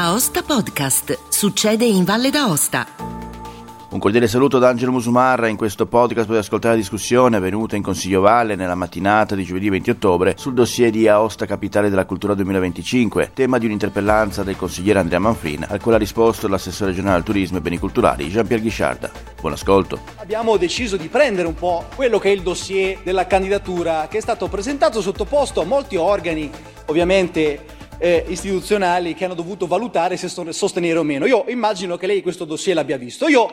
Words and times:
Aosta 0.00 0.44
Podcast. 0.44 1.26
Succede 1.28 1.84
in 1.84 2.04
Valle 2.04 2.30
d'Aosta. 2.30 2.86
Un 3.90 3.98
cordiale 3.98 4.28
saluto 4.28 4.60
da 4.60 4.68
Angelo 4.68 4.92
Musumarra. 4.92 5.48
In 5.48 5.56
questo 5.56 5.86
podcast 5.86 6.26
potete 6.28 6.44
ascoltare 6.44 6.74
la 6.74 6.80
discussione 6.80 7.34
avvenuta 7.34 7.74
in 7.74 7.82
Consiglio 7.82 8.20
Valle 8.20 8.54
nella 8.54 8.76
mattinata 8.76 9.34
di 9.34 9.42
giovedì 9.42 9.68
20 9.68 9.90
ottobre 9.90 10.34
sul 10.38 10.54
dossier 10.54 10.92
di 10.92 11.08
Aosta 11.08 11.46
Capitale 11.46 11.88
della 11.90 12.04
Cultura 12.04 12.34
2025, 12.34 13.32
tema 13.34 13.58
di 13.58 13.66
un'interpellanza 13.66 14.44
del 14.44 14.56
consigliere 14.56 15.00
Andrea 15.00 15.18
Manfrin, 15.18 15.66
al 15.68 15.80
quale 15.80 15.96
ha 15.96 16.00
risposto 16.00 16.46
l'assessore 16.46 16.90
regionale 16.90 17.16
al 17.16 17.24
turismo 17.24 17.58
e 17.58 17.60
beni 17.60 17.78
culturali 17.78 18.28
Jean-Pierre 18.28 18.62
Ghisciarda. 18.62 19.10
Buon 19.40 19.54
ascolto. 19.54 19.98
Abbiamo 20.18 20.56
deciso 20.58 20.96
di 20.96 21.08
prendere 21.08 21.48
un 21.48 21.54
po' 21.54 21.86
quello 21.96 22.20
che 22.20 22.28
è 22.28 22.32
il 22.32 22.42
dossier 22.42 23.00
della 23.02 23.26
candidatura 23.26 24.06
che 24.08 24.18
è 24.18 24.20
stato 24.20 24.46
presentato, 24.46 25.00
sottoposto 25.00 25.60
a 25.60 25.64
molti 25.64 25.96
organi, 25.96 26.48
ovviamente 26.86 27.76
eh, 27.98 28.24
istituzionali 28.28 29.14
che 29.14 29.24
hanno 29.24 29.34
dovuto 29.34 29.66
valutare 29.66 30.16
se 30.16 30.28
sostenere 30.28 30.98
o 30.98 31.02
meno. 31.02 31.26
Io 31.26 31.44
immagino 31.48 31.96
che 31.96 32.06
lei 32.06 32.22
questo 32.22 32.44
dossier 32.44 32.74
l'abbia 32.74 32.96
visto. 32.96 33.28
Io 33.28 33.48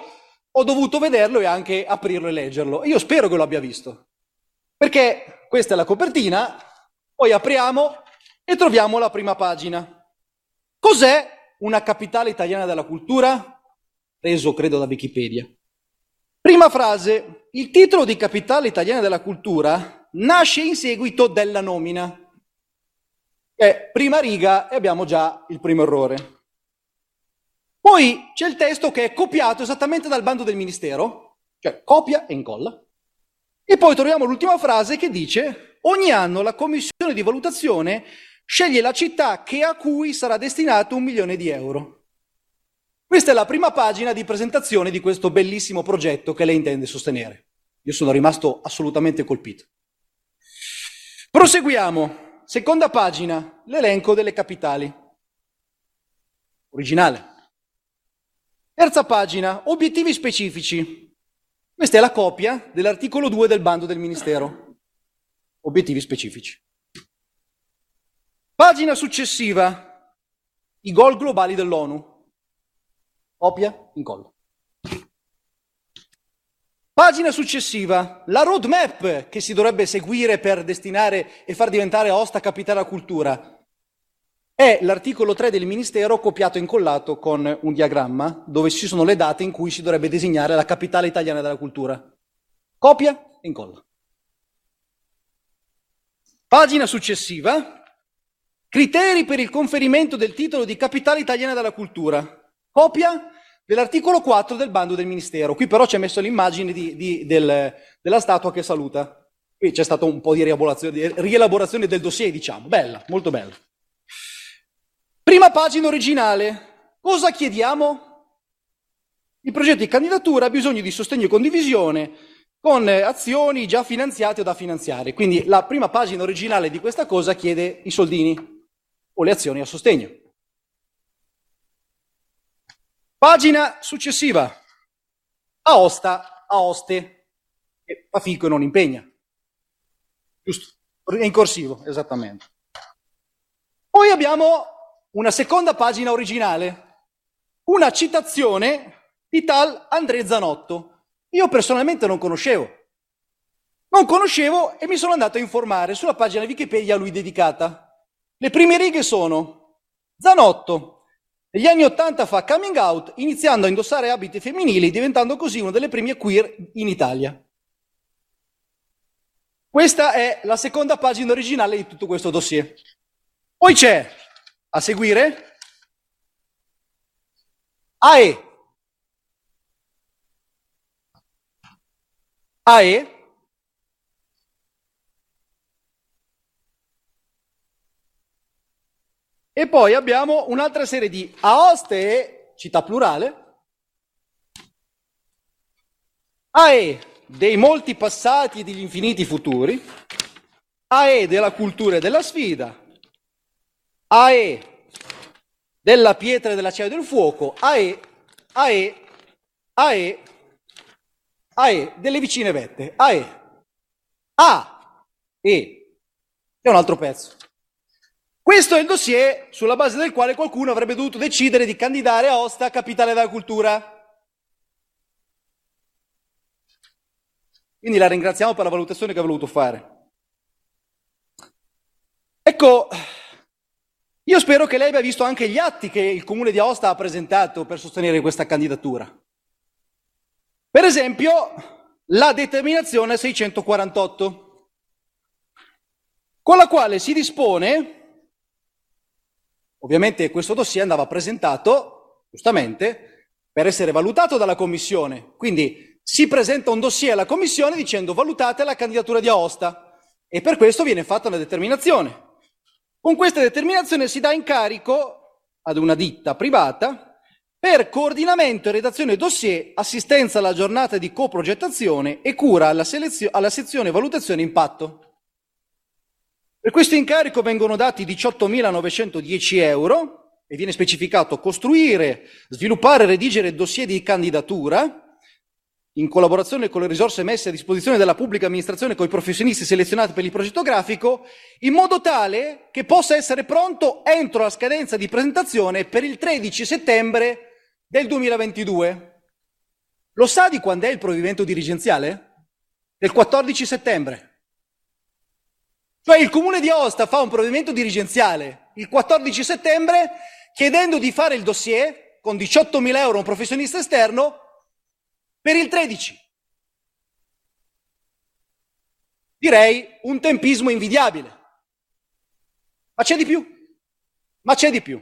ho 0.52 0.64
dovuto 0.64 1.00
vederlo 1.00 1.40
e 1.40 1.46
anche 1.46 1.86
aprirlo 1.86 2.28
e 2.28 2.32
leggerlo. 2.32 2.86
Io 2.86 3.00
spero 3.00 3.28
che 3.28 3.36
lo 3.36 3.44
abbia 3.44 3.60
visto. 3.60 4.08
Perché 4.78 5.46
questa 5.50 5.74
è 5.74 5.78
la 5.78 5.86
copertina, 5.86 6.58
poi 7.14 7.32
apriamo 7.32 8.04
e 8.44 8.56
troviamo 8.56 9.00
la 9.00 9.10
prima 9.10 9.36
pagina. 9.36 10.06
Cos'è 10.80 11.28
una 11.60 11.82
capitale 11.82 12.30
italiana 12.30 12.66
della 12.66 12.84
cultura? 12.84 13.60
Preso, 14.20 14.54
credo, 14.54 14.80
da 14.80 14.86
Wikipedia. 14.86 15.48
Prima 16.40 16.70
frase, 16.70 17.48
il 17.52 17.72
titolo 17.72 18.06
di 18.06 18.16
capitale 18.18 18.68
italiana 18.68 19.02
della 19.02 19.22
cultura 19.22 20.08
nasce 20.12 20.62
in 20.62 20.76
seguito 20.76 21.28
della 21.28 21.62
nomina 21.62 22.25
è 23.56 23.90
prima 23.92 24.20
riga 24.20 24.68
e 24.70 24.76
abbiamo 24.76 25.06
già 25.06 25.46
il 25.50 25.60
primo 25.60 25.84
errore. 25.84 26.34
Poi 27.80 28.32
c'è 28.34 28.48
il 28.48 28.56
testo 28.56 28.92
che 28.92 29.06
è 29.06 29.14
copiato 29.14 29.64
esattamente 29.64 30.08
dal 30.08 30.24
bando 30.24 30.44
del 30.44 30.56
Ministero, 30.56 31.38
cioè 31.60 31.84
copia 31.84 32.26
e 32.26 32.34
incolla. 32.34 32.84
E 33.64 33.78
poi 33.78 33.96
troviamo 33.96 34.26
l'ultima 34.26 34.58
frase 34.58 34.98
che 34.98 35.10
dice 35.10 35.78
ogni 35.82 36.12
anno 36.12 36.42
la 36.42 36.56
commissione 36.56 37.14
di 37.14 37.22
valutazione 37.22 38.04
sceglie 38.46 38.82
la 38.82 38.92
città 38.92 39.44
che 39.44 39.64
a 39.64 39.76
cui 39.76 40.14
sarà 40.14 40.38
destinato 40.38 40.96
un 40.96 41.04
milione 41.04 41.36
di 41.36 41.50
euro. 41.50 42.04
Questa 43.08 43.32
è 43.32 43.34
la 43.34 43.46
prima 43.46 43.72
pagina 43.72 44.14
di 44.14 44.26
presentazione 44.26 44.92
di 44.92 45.00
questo 45.00 45.30
bellissimo 45.30 45.84
progetto 45.84 46.34
che 46.34 46.46
lei 46.46 46.56
intende 46.56 46.86
sostenere. 46.86 47.46
Io 47.84 47.94
sono 47.94 48.12
rimasto 48.12 48.62
assolutamente 48.62 49.24
colpito. 49.24 49.66
Proseguiamo. 51.30 52.25
Seconda 52.46 52.90
pagina, 52.90 53.64
l'elenco 53.66 54.14
delle 54.14 54.32
capitali. 54.32 54.94
Originale. 56.70 57.34
Terza 58.76 59.04
pagina, 59.04 59.64
obiettivi 59.66 60.14
specifici. 60.14 61.12
Questa 61.74 61.98
è 61.98 62.00
la 62.00 62.12
copia 62.12 62.70
dell'articolo 62.72 63.30
2 63.30 63.48
del 63.48 63.62
bando 63.62 63.88
del 63.88 63.98
Ministero. 63.98 64.78
Obiettivi 65.62 66.00
specifici. 66.00 66.62
Pagina 68.54 68.94
successiva, 68.94 70.16
i 70.82 70.92
gol 70.92 71.18
globali 71.18 71.56
dell'ONU. 71.56 72.30
Copia, 73.38 73.92
incollo. 73.96 74.35
Pagina 76.96 77.30
successiva, 77.32 78.24
la 78.28 78.44
roadmap 78.44 79.28
che 79.28 79.42
si 79.42 79.54
dovrebbe 79.54 79.86
seguire 79.86 80.40
per 80.40 80.64
destinare 80.64 81.44
e 81.44 81.54
far 81.54 81.70
diventare 81.70 82.08
Aosta 82.08 82.40
capitale 82.40 82.80
della 82.80 82.90
cultura. 82.90 83.60
È 84.56 84.80
l'articolo 84.82 85.34
3 85.34 85.52
del 85.52 85.66
Ministero 85.66 86.22
copiato 86.22 86.58
e 86.58 86.62
incollato 86.62 87.20
con 87.20 87.60
un 87.64 87.74
diagramma 87.74 88.46
dove 88.48 88.70
ci 88.70 88.88
sono 88.88 89.04
le 89.04 89.18
date 89.18 89.44
in 89.44 89.52
cui 89.52 89.72
si 89.72 89.82
dovrebbe 89.82 90.08
disegnare 90.08 90.56
la 90.56 90.64
capitale 90.64 91.08
italiana 91.08 91.42
della 91.42 91.58
cultura. 91.58 92.02
Copia 92.78 93.12
e 93.42 93.48
incolla. 93.50 93.86
Pagina 96.48 96.86
successiva, 96.86 97.84
criteri 98.70 99.26
per 99.26 99.42
il 99.42 99.50
conferimento 99.50 100.16
del 100.16 100.34
titolo 100.34 100.64
di 100.64 100.78
capitale 100.78 101.20
italiana 101.20 101.54
della 101.54 101.74
cultura. 101.74 102.26
Copia 102.72 103.32
dell'articolo 103.66 104.22
4 104.22 104.56
del 104.56 104.70
bando 104.70 104.96
del 104.96 105.08
Ministero. 105.08 105.56
Qui 105.56 105.68
però 105.68 105.86
c'è 105.86 105.98
messo 105.98 106.22
l'immagine 106.22 106.72
di, 106.72 106.96
di, 106.96 107.26
del, 107.26 107.74
della 108.02 108.20
statua 108.20 108.52
che 108.52 108.64
saluta. 108.64 109.28
Qui 109.58 109.72
c'è 109.72 109.84
stato 109.84 110.06
un 110.06 110.22
po' 110.22 110.34
di 110.34 110.44
rielaborazione 110.44 111.88
del 111.88 112.02
dossier, 112.02 112.32
diciamo. 112.32 112.68
Bella, 112.68 113.04
molto 113.08 113.32
bella. 113.32 113.56
Prima 115.24 115.50
pagina 115.50 115.88
originale. 115.88 116.98
Cosa 117.02 117.32
chiediamo? 117.32 118.14
Il 119.42 119.52
progetto 119.52 119.78
di 119.78 119.88
candidatura 119.88 120.46
ha 120.46 120.50
bisogno 120.50 120.82
di 120.82 120.92
sostegno 120.92 121.26
e 121.26 121.28
condivisione 121.28 122.12
con 122.60 122.88
azioni 122.88 123.68
già 123.68 123.84
finanziate 123.84 124.42
o 124.42 124.44
da 124.44 124.56
finanziare. 124.56 125.14
Quindi 125.14 125.46
la 125.46 125.64
prima 125.66 125.90
pagina 125.90 126.24
originale 126.24 126.72
di 126.72 126.80
questa 126.80 127.06
cosa 127.06 127.36
chiede 127.36 127.82
i 127.84 127.92
soldini 127.92 128.36
o 129.14 129.24
le 129.24 129.32
azioni 129.32 129.62
a 129.62 129.66
sostegno. 129.66 130.10
Pagina 133.18 133.78
successiva. 133.82 134.54
Aosta, 135.64 136.46
Aoste, 136.48 137.28
che 137.84 138.08
fa 138.10 138.20
fico 138.20 138.46
e 138.46 138.50
non 138.50 138.62
impegna. 138.62 139.04
Giusto, 140.44 140.74
è 141.06 141.24
in 141.24 141.32
corsivo, 141.32 141.84
esattamente. 141.86 142.46
Poi 143.90 144.10
abbiamo 144.10 144.66
una 145.12 145.32
seconda 145.32 145.74
pagina 145.74 146.12
originale, 146.12 146.84
una 147.66 147.92
citazione 147.92 149.14
di 149.30 149.44
tal 149.44 149.88
André 149.90 150.26
Zanotto. 150.26 151.06
Io 151.30 151.48
personalmente 151.48 152.06
non 152.08 152.18
conoscevo. 152.18 152.70
Non 153.88 154.06
conoscevo 154.06 154.78
e 154.78 154.88
mi 154.88 154.98
sono 154.98 155.14
andato 155.14 155.38
a 155.38 155.42
informare 155.42 155.96
sulla 155.96 156.16
pagina 156.16 156.44
Wikipedia 156.44 156.96
a 156.96 156.98
lui 156.98 157.12
dedicata. 157.12 158.06
Le 158.38 158.50
prime 158.50 158.78
righe 158.78 159.04
sono 159.04 159.80
Zanotto, 160.18 161.05
negli 161.56 161.68
anni 161.68 161.86
Ottanta 161.86 162.26
fa 162.26 162.44
coming 162.44 162.76
out, 162.76 163.14
iniziando 163.16 163.66
a 163.66 163.70
indossare 163.70 164.10
abiti 164.10 164.42
femminili, 164.42 164.92
diventando 164.92 165.38
così 165.38 165.62
una 165.62 165.72
delle 165.72 165.88
prime 165.88 166.18
queer 166.18 166.54
in 166.74 166.90
Italia. 166.90 167.42
Questa 169.70 170.12
è 170.12 170.42
la 170.44 170.58
seconda 170.58 170.98
pagina 170.98 171.32
originale 171.32 171.78
di 171.78 171.88
tutto 171.88 172.08
questo 172.08 172.30
dossier. 172.30 172.74
Poi 173.56 173.74
c'è, 173.74 174.06
a 174.68 174.82
seguire, 174.82 175.58
AE. 178.00 178.44
AE 182.64 183.15
E 189.58 189.70
poi 189.70 189.94
abbiamo 189.94 190.50
un'altra 190.50 190.86
serie 190.86 191.08
di 191.08 191.34
Aoste, 191.40 192.52
città 192.58 192.84
plurale, 192.84 193.44
AE 196.52 197.00
dei 197.26 197.56
molti 197.56 197.96
passati 197.96 198.60
e 198.60 198.64
degli 198.66 198.82
infiniti 198.82 199.24
futuri, 199.24 199.82
AE 200.88 201.28
della 201.30 201.54
cultura 201.54 201.96
e 201.96 202.00
della 202.02 202.22
sfida, 202.22 202.78
AE 204.08 204.90
della 205.80 206.16
pietra 206.16 206.52
e 206.52 206.56
dell'acciaio 206.56 206.90
del 206.90 207.06
fuoco, 207.06 207.56
AE, 207.58 207.98
AE, 208.52 208.96
AE, 209.76 210.24
AE 211.54 211.94
delle 211.96 212.20
vicine 212.20 212.52
vette, 212.52 212.92
AE, 212.98 213.42
A, 214.34 215.00
E, 215.40 215.98
è 216.60 216.68
un 216.68 216.76
altro 216.76 216.98
pezzo. 216.98 217.38
Questo 218.46 218.76
è 218.76 218.80
il 218.80 218.86
dossier 218.86 219.48
sulla 219.50 219.76
base 219.76 219.98
del 219.98 220.12
quale 220.12 220.36
qualcuno 220.36 220.70
avrebbe 220.70 220.94
dovuto 220.94 221.18
decidere 221.18 221.66
di 221.66 221.76
candidare 221.76 222.28
a 222.28 222.38
Osta 222.38 222.70
capitale 222.70 223.16
della 223.16 223.28
cultura. 223.28 223.82
Quindi 227.80 227.98
la 227.98 228.08
ringraziamo 228.08 228.54
per 228.54 228.64
la 228.64 228.70
valutazione 228.70 229.14
che 229.14 229.18
ha 229.20 229.24
voluto 229.24 229.48
fare. 229.48 230.10
Ecco, 232.44 232.88
io 234.26 234.40
spero 234.40 234.68
che 234.68 234.78
lei 234.78 234.90
abbia 234.90 235.02
visto 235.02 235.24
anche 235.24 235.50
gli 235.50 235.58
atti 235.58 235.90
che 235.90 236.02
il 236.02 236.24
comune 236.24 236.52
di 236.52 236.60
Aosta 236.60 236.90
ha 236.90 236.96
presentato 236.96 237.66
per 237.66 237.80
sostenere 237.80 238.22
questa 238.22 238.46
candidatura. 238.46 239.12
Per 240.70 240.84
esempio, 240.84 241.34
la 242.10 242.32
determinazione 242.32 243.18
648, 243.18 244.70
con 246.44 246.58
la 246.58 246.68
quale 246.68 247.00
si 247.00 247.12
dispone 247.12 248.04
Ovviamente 249.86 250.32
questo 250.32 250.56
dossier 250.56 250.82
andava 250.82 251.06
presentato, 251.06 252.26
giustamente, 252.32 253.30
per 253.52 253.68
essere 253.68 253.92
valutato 253.92 254.36
dalla 254.36 254.56
Commissione. 254.56 255.34
Quindi 255.38 256.00
si 256.02 256.28
presenta 256.28 256.72
un 256.72 256.80
dossier 256.80 257.14
alla 257.14 257.28
Commissione 257.28 257.76
dicendo 257.76 258.16
valutate 258.16 258.64
la 258.64 258.76
candidatura 258.76 259.20
di 259.20 259.28
Aosta 259.28 260.00
e 260.28 260.42
per 260.42 260.58
questo 260.58 260.82
viene 260.82 261.04
fatta 261.04 261.28
una 261.28 261.38
determinazione. 261.38 262.24
Con 263.00 263.16
questa 263.16 263.42
determinazione 263.42 264.08
si 264.08 264.20
dà 264.20 264.34
incarico 264.34 265.44
ad 265.62 265.78
una 265.78 265.94
ditta 265.94 266.34
privata 266.34 267.20
per 267.60 267.90
coordinamento 267.90 268.70
e 268.70 268.72
redazione 268.72 269.16
dossier, 269.16 269.70
assistenza 269.76 270.40
alla 270.40 270.54
giornata 270.54 270.98
di 270.98 271.14
coprogettazione 271.14 272.24
e 272.24 272.34
cura 272.34 272.70
alla, 272.70 272.84
selezio- 272.84 273.30
alla 273.32 273.52
sezione 273.52 273.92
valutazione 273.92 274.42
impatto. 274.42 275.05
Per 276.66 276.74
questo 276.74 276.96
incarico 276.96 277.44
vengono 277.44 277.76
dati 277.76 278.06
18.910 278.06 279.60
euro 279.60 280.42
e 280.48 280.56
viene 280.56 280.72
specificato 280.72 281.40
costruire, 281.40 282.24
sviluppare 282.50 283.04
e 283.04 283.06
redigere 283.06 283.54
dossier 283.54 283.86
di 283.86 284.02
candidatura 284.02 285.20
in 285.98 286.10
collaborazione 286.10 286.70
con 286.70 286.82
le 286.82 286.88
risorse 286.88 287.22
messe 287.22 287.50
a 287.50 287.52
disposizione 287.52 288.00
della 288.00 288.16
pubblica 288.16 288.48
amministrazione 288.48 288.96
con 288.96 289.06
i 289.06 289.10
professionisti 289.10 289.64
selezionati 289.64 290.14
per 290.14 290.26
il 290.26 290.32
progetto 290.32 290.64
grafico, 290.64 291.28
in 291.60 291.74
modo 291.74 292.02
tale 292.02 292.70
che 292.72 292.84
possa 292.84 293.16
essere 293.16 293.44
pronto 293.44 294.04
entro 294.04 294.42
la 294.42 294.50
scadenza 294.50 294.98
di 294.98 295.08
presentazione 295.08 295.86
per 295.86 296.04
il 296.04 296.18
13 296.18 296.66
settembre 296.66 297.40
del 297.86 298.08
2022. 298.08 299.22
Lo 300.14 300.26
sa 300.26 300.50
di 300.50 300.58
quando 300.58 300.88
è 300.88 300.90
il 300.90 300.98
provvedimento 300.98 301.44
dirigenziale? 301.44 302.48
Del 302.98 303.12
14 303.12 303.66
settembre. 303.68 304.35
Cioè 306.06 306.20
il 306.20 306.30
comune 306.30 306.60
di 306.60 306.70
Aosta 306.70 307.08
fa 307.08 307.22
un 307.22 307.30
provvedimento 307.30 307.72
dirigenziale 307.72 308.70
il 308.76 308.90
14 308.90 309.44
settembre 309.44 310.12
chiedendo 310.54 311.00
di 311.00 311.12
fare 311.12 311.34
il 311.34 311.42
dossier 311.42 312.20
con 312.22 312.36
18.000 312.36 312.96
euro 312.98 313.16
a 313.16 313.18
un 313.18 313.24
professionista 313.24 313.80
esterno 313.80 314.40
per 315.42 315.56
il 315.56 315.68
13. 315.68 316.20
Direi 319.40 319.98
un 320.04 320.20
tempismo 320.20 320.70
invidiabile. 320.70 321.40
Ma 322.94 323.04
c'è 323.04 323.16
di 323.18 323.26
più. 323.26 323.44
Ma 324.42 324.54
c'è 324.54 324.70
di 324.70 324.84
più. 324.84 325.02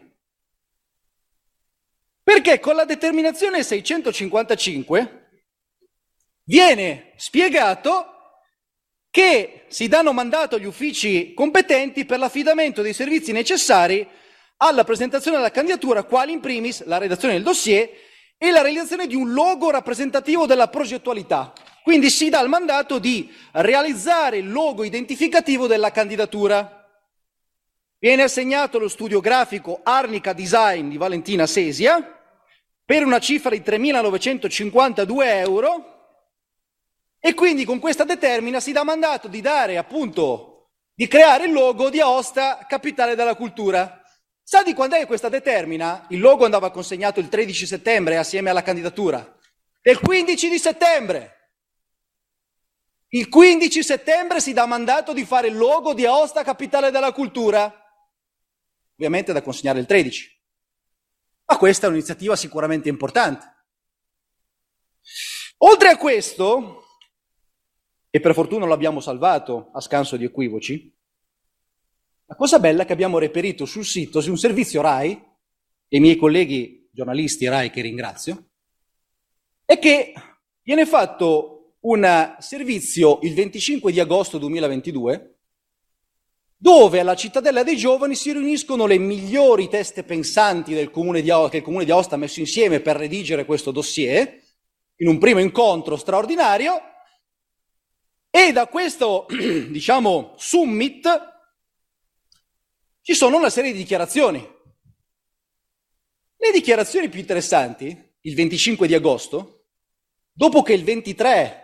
Perché 2.24 2.62
con 2.62 2.76
la 2.76 2.86
determinazione 2.86 3.62
655 3.62 5.32
viene 6.44 7.12
spiegato 7.18 8.13
che 9.14 9.66
si 9.68 9.88
danno 9.88 10.12
mandato 10.12 10.56
agli 10.56 10.66
uffici 10.66 11.36
competenti 11.36 12.04
per 12.04 12.18
l'affidamento 12.18 12.82
dei 12.82 12.94
servizi 12.94 13.32
necessari 13.32 14.08
alla 14.58 14.84
presentazione 14.84 15.38
della 15.38 15.52
candidatura, 15.52 16.02
quali 16.02 16.32
in 16.32 16.40
primis 16.40 16.84
la 16.86 16.98
redazione 16.98 17.36
del 17.36 17.44
dossier 17.44 17.88
e 18.36 18.50
la 18.50 18.64
realizzazione 18.64 19.06
di 19.06 19.14
un 19.14 19.32
logo 19.32 19.70
rappresentativo 19.70 20.48
della 20.48 20.68
progettualità. 20.68 21.54
Quindi 21.84 22.10
si 22.10 22.30
dà 22.30 22.42
il 22.42 22.50
mandato 22.50 22.98
di 22.98 23.32
realizzare 23.52 24.38
il 24.38 24.52
logo 24.52 24.84
identificativo 24.84 25.68
della 25.68 25.92
candidatura. 25.92 26.90
Viene 28.00 28.24
assegnato 28.24 28.80
lo 28.80 28.88
studio 28.88 29.20
grafico 29.20 29.82
Arnica 29.84 30.34
Design 30.34 30.90
di 30.90 30.98
Valentina 30.98 31.46
Sesia 31.46 32.20
per 32.84 33.06
una 33.06 33.20
cifra 33.20 33.52
di 33.52 33.62
3.952 33.64 35.24
euro 35.24 35.93
e 37.26 37.34
quindi 37.36 37.64
con 37.64 37.80
questa 37.80 38.04
determina 38.04 38.60
si 38.60 38.74
dà 38.74 38.84
mandato 38.84 39.30
di 39.30 39.40
dare 39.40 39.78
appunto, 39.78 40.72
di 40.94 41.08
creare 41.08 41.46
il 41.46 41.54
logo 41.54 41.90
di 41.90 42.02
Aosta, 42.02 42.66
capitale 42.68 43.16
della 43.16 43.36
cultura. 43.36 44.04
Sa 44.44 44.62
di 44.62 44.74
quando 44.74 44.98
è 44.98 45.08
questa 45.08 45.30
determina? 45.30 46.06
Il 46.10 46.20
logo 46.20 46.44
andava 46.44 46.70
consegnato 46.70 47.22
il 47.22 47.30
13 47.30 47.66
settembre 47.66 48.18
assieme 48.18 48.50
alla 48.50 48.62
candidatura. 48.62 49.40
Il 49.84 50.02
15 50.02 50.50
di 50.50 50.60
settembre. 50.60 51.52
Il 53.08 53.30
15 53.30 53.84
settembre 53.84 54.42
si 54.42 54.52
dà 54.52 54.66
mandato 54.66 55.14
di 55.14 55.24
fare 55.24 55.48
il 55.48 55.56
logo 55.56 55.94
di 55.94 56.06
Aosta, 56.06 56.44
capitale 56.44 56.92
della 56.92 57.14
cultura. 57.14 57.74
Ovviamente 58.96 59.32
da 59.32 59.42
consegnare 59.42 59.80
il 59.80 59.86
13. 59.86 60.42
Ma 61.46 61.56
questa 61.56 61.86
è 61.86 61.90
un'iniziativa 61.90 62.36
sicuramente 62.36 62.90
importante. 62.90 63.50
Oltre 65.60 65.88
a 65.88 65.96
questo, 65.96 66.83
e 68.16 68.20
per 68.20 68.36
fortuna 68.36 68.68
l'abbiamo 68.68 69.00
salvato 69.00 69.72
a 69.74 69.82
scanso 69.82 70.18
di 70.18 70.24
equivoci, 70.24 70.96
la 72.28 72.36
cosa 72.36 72.60
bella 72.60 72.84
è 72.84 72.86
che 72.86 72.94
abbiamo 72.94 73.18
reperito 73.18 73.66
sul 73.66 73.84
sito, 73.84 74.22
su 74.22 74.30
un 74.30 74.38
servizio 74.38 74.82
RAI, 74.82 75.12
e 75.88 75.98
i 75.98 76.00
miei 76.00 76.16
colleghi 76.16 76.88
giornalisti 76.92 77.48
RAI 77.48 77.72
che 77.72 77.82
ringrazio, 77.82 78.50
è 79.66 79.80
che 79.80 80.14
viene 80.62 80.86
fatto 80.86 81.78
un 81.80 82.36
servizio 82.38 83.18
il 83.24 83.34
25 83.34 83.92
di 83.92 84.00
agosto 84.00 84.38
2022 84.38 85.38
dove 86.56 87.00
alla 87.00 87.16
cittadella 87.16 87.64
dei 87.64 87.78
giovani 87.78 88.14
si 88.14 88.32
riuniscono 88.32 88.86
le 88.86 89.00
migliori 89.00 89.70
teste 89.70 90.04
pensanti 90.04 90.76
del 90.76 90.92
comune 90.92 91.24
di 91.24 91.32
Aosta, 91.32 91.50
che 91.50 91.58
il 91.58 91.64
comune 91.64 91.84
di 91.84 91.90
Aosta 91.90 92.14
ha 92.14 92.20
messo 92.20 92.40
insieme 92.40 92.80
per 92.80 92.96
redigere 92.96 93.46
questo 93.46 93.72
dossier, 93.72 94.40
in 94.98 95.08
un 95.08 95.18
primo 95.18 95.40
incontro 95.40 95.98
straordinario, 95.98 96.93
e 98.36 98.52
da 98.52 98.66
questo, 98.66 99.28
diciamo, 99.30 100.34
summit 100.38 101.08
ci 103.04 103.14
sono 103.14 103.38
una 103.38 103.52
serie 103.52 103.72
di 103.72 103.78
dichiarazioni. 103.78 104.40
Le 106.38 106.52
dichiarazioni 106.52 107.10
più 107.10 107.20
interessanti, 107.20 108.16
il 108.22 108.34
25 108.34 108.88
di 108.88 108.96
agosto, 108.96 109.66
dopo 110.32 110.64
che 110.64 110.74
il 110.74 110.84
23 110.84 111.60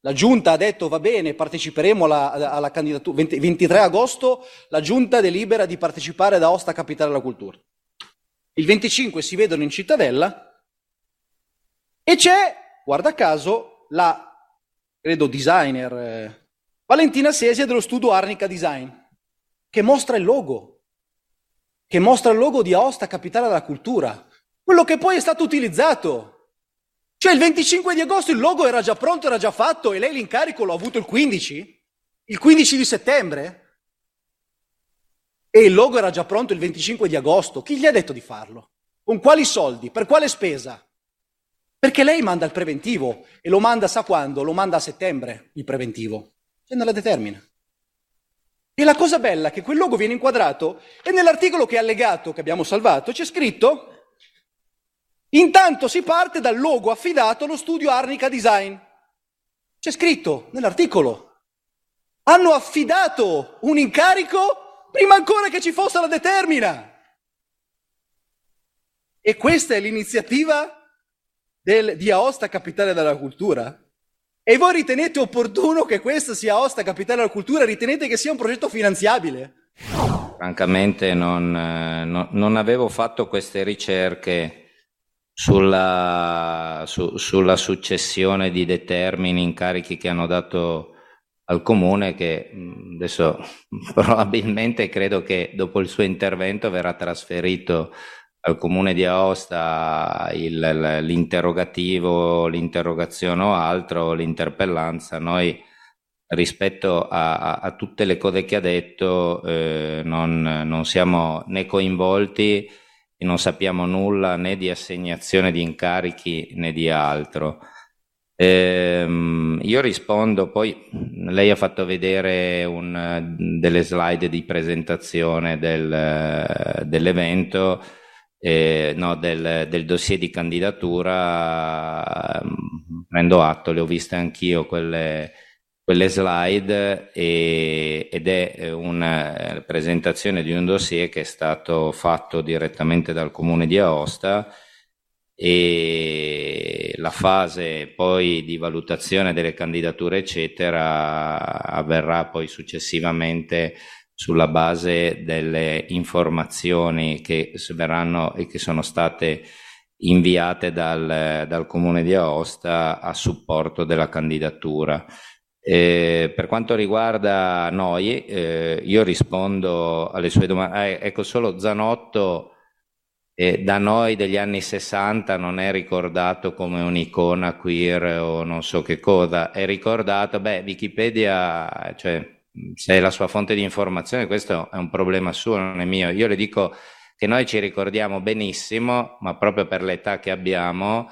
la 0.00 0.14
giunta 0.14 0.52
ha 0.52 0.56
detto 0.56 0.88
va 0.88 0.98
bene, 0.98 1.34
parteciperemo 1.34 2.06
alla, 2.06 2.52
alla 2.52 2.70
candidatura, 2.70 3.16
20, 3.16 3.38
23 3.38 3.78
agosto 3.78 4.46
la 4.70 4.80
giunta 4.80 5.20
delibera 5.20 5.66
di 5.66 5.76
partecipare 5.76 6.38
da 6.38 6.50
Osta 6.50 6.72
Capitale 6.72 7.10
della 7.10 7.22
Cultura. 7.22 7.60
Il 8.54 8.64
25 8.64 9.20
si 9.20 9.36
vedono 9.36 9.62
in 9.62 9.68
cittadella 9.68 10.58
e 12.02 12.16
c'è, 12.16 12.56
guarda 12.86 13.12
caso, 13.12 13.84
la 13.90 14.27
credo 15.08 15.26
designer, 15.26 15.92
eh, 15.94 16.48
Valentina 16.84 17.32
Sesia 17.32 17.64
dello 17.64 17.80
studio 17.80 18.12
Arnica 18.12 18.46
Design, 18.46 18.86
che 19.70 19.80
mostra 19.80 20.18
il 20.18 20.24
logo, 20.24 20.82
che 21.86 21.98
mostra 21.98 22.30
il 22.30 22.36
logo 22.36 22.62
di 22.62 22.74
Aosta, 22.74 23.06
capitale 23.06 23.46
della 23.46 23.62
cultura, 23.62 24.28
quello 24.62 24.84
che 24.84 24.98
poi 24.98 25.16
è 25.16 25.20
stato 25.20 25.44
utilizzato. 25.44 26.50
Cioè 27.16 27.32
il 27.32 27.38
25 27.38 27.94
di 27.94 28.02
agosto 28.02 28.32
il 28.32 28.38
logo 28.38 28.66
era 28.66 28.82
già 28.82 28.96
pronto, 28.96 29.28
era 29.28 29.38
già 29.38 29.50
fatto 29.50 29.94
e 29.94 29.98
lei 29.98 30.12
l'incarico 30.12 30.66
l'ha 30.66 30.74
avuto 30.74 30.98
il 30.98 31.06
15, 31.06 31.84
il 32.26 32.38
15 32.38 32.76
di 32.76 32.84
settembre. 32.84 33.78
E 35.48 35.60
il 35.60 35.72
logo 35.72 35.96
era 35.96 36.10
già 36.10 36.26
pronto 36.26 36.52
il 36.52 36.58
25 36.58 37.08
di 37.08 37.16
agosto. 37.16 37.62
Chi 37.62 37.78
gli 37.78 37.86
ha 37.86 37.92
detto 37.92 38.12
di 38.12 38.20
farlo? 38.20 38.72
Con 39.02 39.20
quali 39.20 39.46
soldi? 39.46 39.90
Per 39.90 40.04
quale 40.04 40.28
spesa? 40.28 40.86
Perché 41.78 42.02
lei 42.02 42.22
manda 42.22 42.44
il 42.44 42.52
preventivo 42.52 43.26
e 43.40 43.48
lo 43.48 43.60
manda, 43.60 43.86
sa 43.86 44.02
quando? 44.02 44.42
Lo 44.42 44.52
manda 44.52 44.76
a 44.76 44.80
settembre 44.80 45.50
il 45.54 45.64
preventivo. 45.64 46.32
E 46.66 46.74
non 46.74 46.86
la 46.86 46.92
determina. 46.92 47.42
E 48.74 48.84
la 48.84 48.94
cosa 48.94 49.18
bella 49.18 49.48
è 49.48 49.52
che 49.52 49.62
quel 49.62 49.78
logo 49.78 49.96
viene 49.96 50.12
inquadrato 50.12 50.82
e 51.02 51.10
nell'articolo 51.10 51.66
che 51.66 51.76
è 51.76 51.78
allegato, 51.78 52.32
che 52.32 52.40
abbiamo 52.40 52.62
salvato, 52.62 53.12
c'è 53.12 53.24
scritto 53.24 53.98
Intanto 55.30 55.88
si 55.88 56.02
parte 56.02 56.40
dal 56.40 56.58
logo 56.58 56.90
affidato 56.90 57.44
allo 57.44 57.56
studio 57.56 57.90
Arnica 57.90 58.28
Design. 58.28 58.74
C'è 59.78 59.90
scritto 59.90 60.48
nell'articolo. 60.52 61.26
Hanno 62.24 62.52
affidato 62.52 63.58
un 63.62 63.76
incarico 63.78 64.88
prima 64.90 65.14
ancora 65.14 65.48
che 65.48 65.60
ci 65.60 65.72
fosse 65.72 66.00
la 66.00 66.06
determina. 66.06 66.94
E 69.20 69.36
questa 69.36 69.74
è 69.74 69.80
l'iniziativa 69.80 70.77
del, 71.68 71.98
di 71.98 72.10
Aosta 72.10 72.48
capitale 72.48 72.94
della 72.94 73.16
cultura? 73.16 73.78
E 74.42 74.56
voi 74.56 74.72
ritenete 74.72 75.18
opportuno 75.18 75.84
che 75.84 76.00
questa 76.00 76.32
sia 76.32 76.54
Aosta 76.54 76.82
capitale 76.82 77.20
della 77.20 77.30
cultura? 77.30 77.66
Ritenete 77.66 78.08
che 78.08 78.16
sia 78.16 78.30
un 78.30 78.38
progetto 78.38 78.70
finanziabile? 78.70 79.72
Francamente 80.38 81.12
non, 81.12 81.54
eh, 81.54 82.04
no, 82.06 82.28
non 82.32 82.56
avevo 82.56 82.88
fatto 82.88 83.28
queste 83.28 83.64
ricerche 83.64 84.64
sulla, 85.30 86.84
su, 86.86 87.18
sulla 87.18 87.56
successione 87.56 88.50
di 88.50 88.64
determini, 88.64 89.42
incarichi 89.42 89.98
che 89.98 90.08
hanno 90.08 90.26
dato 90.26 90.94
al 91.50 91.60
comune 91.60 92.14
che 92.14 92.50
adesso 92.94 93.38
probabilmente 93.92 94.88
credo 94.88 95.22
che 95.22 95.52
dopo 95.54 95.80
il 95.80 95.88
suo 95.88 96.02
intervento 96.02 96.70
verrà 96.70 96.94
trasferito 96.94 97.92
al 98.40 98.58
comune 98.58 98.94
di 98.94 99.04
Aosta 99.04 100.30
il, 100.34 100.58
l'interrogativo, 101.02 102.46
l'interrogazione 102.46 103.42
o 103.42 103.54
altro, 103.54 104.12
l'interpellanza, 104.12 105.18
noi 105.18 105.60
rispetto 106.28 107.08
a, 107.08 107.38
a, 107.38 107.54
a 107.56 107.74
tutte 107.74 108.04
le 108.04 108.16
cose 108.16 108.44
che 108.44 108.56
ha 108.56 108.60
detto 108.60 109.42
eh, 109.44 110.02
non, 110.04 110.42
non, 110.42 110.84
siamo 110.84 111.42
né 111.46 111.64
coinvolti 111.66 112.68
e 113.16 113.24
non 113.24 113.38
sappiamo 113.38 113.86
nulla 113.86 114.36
né 114.36 114.56
di 114.56 114.68
assegnazione 114.70 115.50
di 115.50 115.62
incarichi 115.62 116.52
né 116.54 116.72
di 116.72 116.88
altro. 116.90 117.58
Eh, 118.40 119.04
io 119.60 119.80
rispondo, 119.80 120.50
poi 120.50 120.88
lei 121.26 121.50
ha 121.50 121.56
fatto 121.56 121.84
vedere 121.84 122.64
un, 122.64 123.34
delle 123.58 123.82
slide 123.82 124.28
di 124.28 124.44
presentazione 124.44 125.58
del, 125.58 126.84
dell'evento 126.86 127.82
eh, 128.38 128.92
no, 128.96 129.16
del, 129.16 129.66
del, 129.68 129.84
dossier 129.84 130.18
di 130.18 130.30
candidatura, 130.30 132.40
mm, 132.44 133.00
prendo 133.08 133.42
atto, 133.42 133.72
le 133.72 133.80
ho 133.80 133.86
viste 133.86 134.16
anch'io 134.16 134.66
quelle, 134.66 135.32
quelle 135.82 136.08
slide 136.08 137.10
e, 137.12 138.08
ed 138.10 138.28
è 138.28 138.72
una 138.72 139.62
presentazione 139.66 140.42
di 140.42 140.52
un 140.52 140.64
dossier 140.64 141.08
che 141.08 141.20
è 141.20 141.24
stato 141.24 141.92
fatto 141.92 142.40
direttamente 142.40 143.12
dal 143.12 143.30
comune 143.30 143.66
di 143.66 143.78
Aosta 143.78 144.52
e 145.34 146.94
la 146.96 147.10
fase 147.10 147.92
poi 147.94 148.42
di 148.44 148.56
valutazione 148.56 149.32
delle 149.32 149.54
candidature 149.54 150.18
eccetera 150.18 151.62
avverrà 151.62 152.26
poi 152.26 152.48
successivamente 152.48 153.74
sulla 154.18 154.48
base 154.48 155.22
delle 155.22 155.84
informazioni 155.90 157.20
che 157.20 157.52
verranno 157.72 158.34
e 158.34 158.48
che 158.48 158.58
sono 158.58 158.82
state 158.82 159.44
inviate 159.98 160.72
dal, 160.72 161.46
dal 161.46 161.68
comune 161.68 162.02
di 162.02 162.14
Aosta 162.14 163.00
a 163.00 163.14
supporto 163.14 163.84
della 163.84 164.08
candidatura. 164.08 165.06
Eh, 165.60 166.32
per 166.34 166.48
quanto 166.48 166.74
riguarda 166.74 167.70
noi, 167.70 168.24
eh, 168.24 168.82
io 168.82 169.04
rispondo 169.04 170.10
alle 170.10 170.30
sue 170.30 170.48
domande. 170.48 170.98
Eh, 170.98 171.06
ecco, 171.06 171.22
solo 171.22 171.56
Zanotto 171.60 172.54
eh, 173.34 173.62
da 173.62 173.78
noi 173.78 174.16
degli 174.16 174.36
anni 174.36 174.60
60 174.60 175.36
non 175.36 175.60
è 175.60 175.70
ricordato 175.70 176.54
come 176.54 176.80
un'icona 176.80 177.54
queer 177.54 178.18
o 178.20 178.42
non 178.42 178.64
so 178.64 178.82
che 178.82 178.98
cosa, 178.98 179.52
è 179.52 179.64
ricordato, 179.64 180.40
beh, 180.40 180.64
Wikipedia, 180.66 181.94
cioè, 181.96 182.37
se 182.74 182.94
è 182.94 183.00
la 183.00 183.10
sua 183.10 183.28
fonte 183.28 183.54
di 183.54 183.62
informazione, 183.62 184.26
questo 184.26 184.70
è 184.70 184.76
un 184.76 184.90
problema 184.90 185.32
suo, 185.32 185.56
non 185.56 185.80
è 185.80 185.84
mio. 185.84 186.10
Io 186.10 186.26
le 186.26 186.36
dico 186.36 186.74
che 187.16 187.26
noi 187.26 187.46
ci 187.46 187.58
ricordiamo 187.58 188.20
benissimo, 188.20 189.16
ma 189.20 189.36
proprio 189.36 189.66
per 189.66 189.82
l'età 189.82 190.18
che 190.18 190.30
abbiamo, 190.30 191.10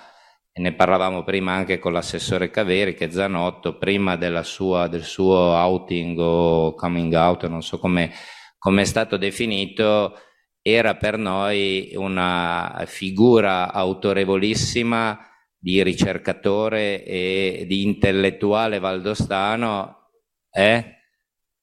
e 0.53 0.61
ne 0.61 0.73
parlavamo 0.73 1.25
prima 1.25 1.53
anche 1.53 1.79
con 1.79 1.93
l'assessore 1.93 2.50
Caveri, 2.50 2.95
che 2.95 3.11
Zanotto, 3.11 3.76
prima 3.76 4.17
sua, 4.43 4.87
del 4.87 5.03
suo 5.03 5.37
outing 5.37 6.19
o 6.19 6.75
coming 6.75 7.12
out, 7.15 7.47
non 7.47 7.62
so 7.62 7.79
come 7.79 8.12
è 8.59 8.85
stato 8.85 9.17
definito, 9.17 10.15
era 10.62 10.97
per 10.97 11.19
noi 11.19 11.93
una 11.95 12.83
figura 12.87 13.73
autorevolissima 13.73 15.21
di 15.59 15.83
ricercatore 15.83 17.05
e 17.05 17.65
di 17.69 17.83
intellettuale 17.83 18.79
valdostano, 18.79 20.09
eh? 20.50 20.96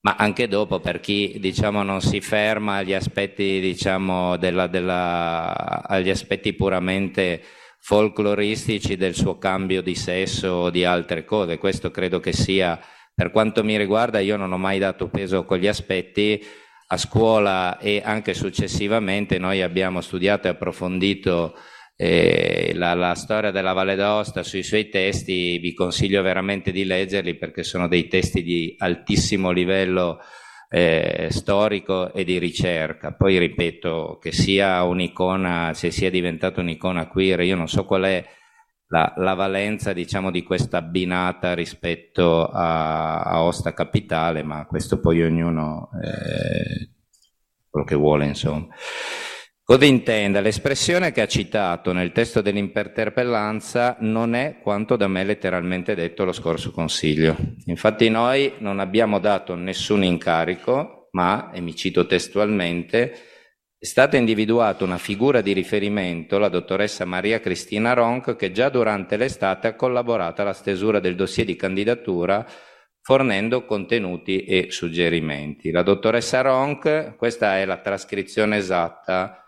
Ma 0.04 0.16
anche 0.18 0.48
dopo 0.48 0.80
per 0.80 1.00
chi 1.00 1.36
diciamo, 1.38 1.82
non 1.82 2.02
si 2.02 2.20
ferma 2.20 2.76
agli 2.76 2.92
aspetti, 2.92 3.58
diciamo, 3.58 4.36
della, 4.36 4.66
della, 4.66 5.82
agli 5.82 6.10
aspetti 6.10 6.52
puramente 6.52 7.42
folcloristici 7.80 8.96
del 8.96 9.14
suo 9.14 9.38
cambio 9.38 9.80
di 9.80 9.94
sesso 9.94 10.48
o 10.48 10.70
di 10.70 10.84
altre 10.84 11.24
cose. 11.24 11.56
Questo 11.56 11.90
credo 11.90 12.20
che 12.20 12.34
sia, 12.34 12.78
per 13.14 13.30
quanto 13.30 13.64
mi 13.64 13.78
riguarda, 13.78 14.18
io 14.18 14.36
non 14.36 14.52
ho 14.52 14.58
mai 14.58 14.78
dato 14.78 15.08
peso 15.08 15.38
a 15.38 15.44
quegli 15.44 15.66
aspetti 15.68 16.42
a 16.88 16.98
scuola 16.98 17.78
e 17.78 18.02
anche 18.04 18.34
successivamente 18.34 19.38
noi 19.38 19.62
abbiamo 19.62 20.02
studiato 20.02 20.48
e 20.48 20.50
approfondito 20.50 21.56
eh, 21.96 22.72
la, 22.74 22.94
la, 22.94 23.14
storia 23.14 23.50
della 23.50 23.72
Valle 23.72 23.94
d'Aosta 23.94 24.42
sui 24.42 24.62
suoi 24.62 24.88
testi, 24.88 25.58
vi 25.58 25.74
consiglio 25.74 26.22
veramente 26.22 26.72
di 26.72 26.84
leggerli 26.84 27.36
perché 27.36 27.62
sono 27.62 27.88
dei 27.88 28.08
testi 28.08 28.42
di 28.42 28.74
altissimo 28.78 29.50
livello 29.50 30.20
eh, 30.68 31.28
storico 31.30 32.12
e 32.12 32.24
di 32.24 32.38
ricerca. 32.38 33.12
Poi 33.12 33.38
ripeto 33.38 34.18
che 34.20 34.32
sia 34.32 34.82
un'icona, 34.82 35.72
se 35.74 35.90
sia 35.90 36.10
diventata 36.10 36.60
un'icona 36.60 37.06
queer, 37.06 37.40
io 37.42 37.56
non 37.56 37.68
so 37.68 37.84
qual 37.84 38.02
è 38.02 38.24
la, 38.88 39.14
la 39.16 39.34
valenza 39.34 39.92
diciamo, 39.92 40.30
di 40.30 40.42
questa 40.42 40.78
abbinata 40.78 41.54
rispetto 41.54 42.46
a, 42.46 43.20
a, 43.20 43.42
Osta 43.44 43.72
Capitale, 43.72 44.42
ma 44.42 44.66
questo 44.66 45.00
poi 45.00 45.22
ognuno 45.22 45.90
eh, 46.02 46.90
quello 47.70 47.86
che 47.86 47.94
vuole, 47.94 48.26
insomma. 48.26 48.66
Cosa 49.66 49.86
intenda? 49.86 50.42
L'espressione 50.42 51.10
che 51.10 51.22
ha 51.22 51.26
citato 51.26 51.94
nel 51.94 52.12
testo 52.12 52.42
dell'interpellanza 52.42 53.96
non 54.00 54.34
è 54.34 54.58
quanto 54.60 54.94
da 54.96 55.08
me 55.08 55.24
letteralmente 55.24 55.94
detto 55.94 56.26
lo 56.26 56.32
scorso 56.32 56.70
Consiglio. 56.70 57.34
Infatti 57.64 58.10
noi 58.10 58.52
non 58.58 58.78
abbiamo 58.78 59.18
dato 59.20 59.54
nessun 59.54 60.04
incarico, 60.04 61.08
ma, 61.12 61.50
e 61.50 61.62
mi 61.62 61.74
cito 61.74 62.04
testualmente, 62.04 63.12
è 63.78 63.84
stata 63.86 64.18
individuata 64.18 64.84
una 64.84 64.98
figura 64.98 65.40
di 65.40 65.54
riferimento, 65.54 66.36
la 66.36 66.50
dottoressa 66.50 67.06
Maria 67.06 67.40
Cristina 67.40 67.94
Ronc, 67.94 68.36
che 68.36 68.52
già 68.52 68.68
durante 68.68 69.16
l'estate 69.16 69.68
ha 69.68 69.76
collaborato 69.76 70.42
alla 70.42 70.52
stesura 70.52 71.00
del 71.00 71.14
dossier 71.14 71.46
di 71.46 71.56
candidatura 71.56 72.46
fornendo 73.00 73.64
contenuti 73.64 74.44
e 74.44 74.66
suggerimenti. 74.68 75.70
La 75.70 75.82
dottoressa 75.82 76.42
Ronc, 76.42 77.16
questa 77.16 77.58
è 77.58 77.64
la 77.64 77.78
trascrizione 77.78 78.58
esatta, 78.58 79.38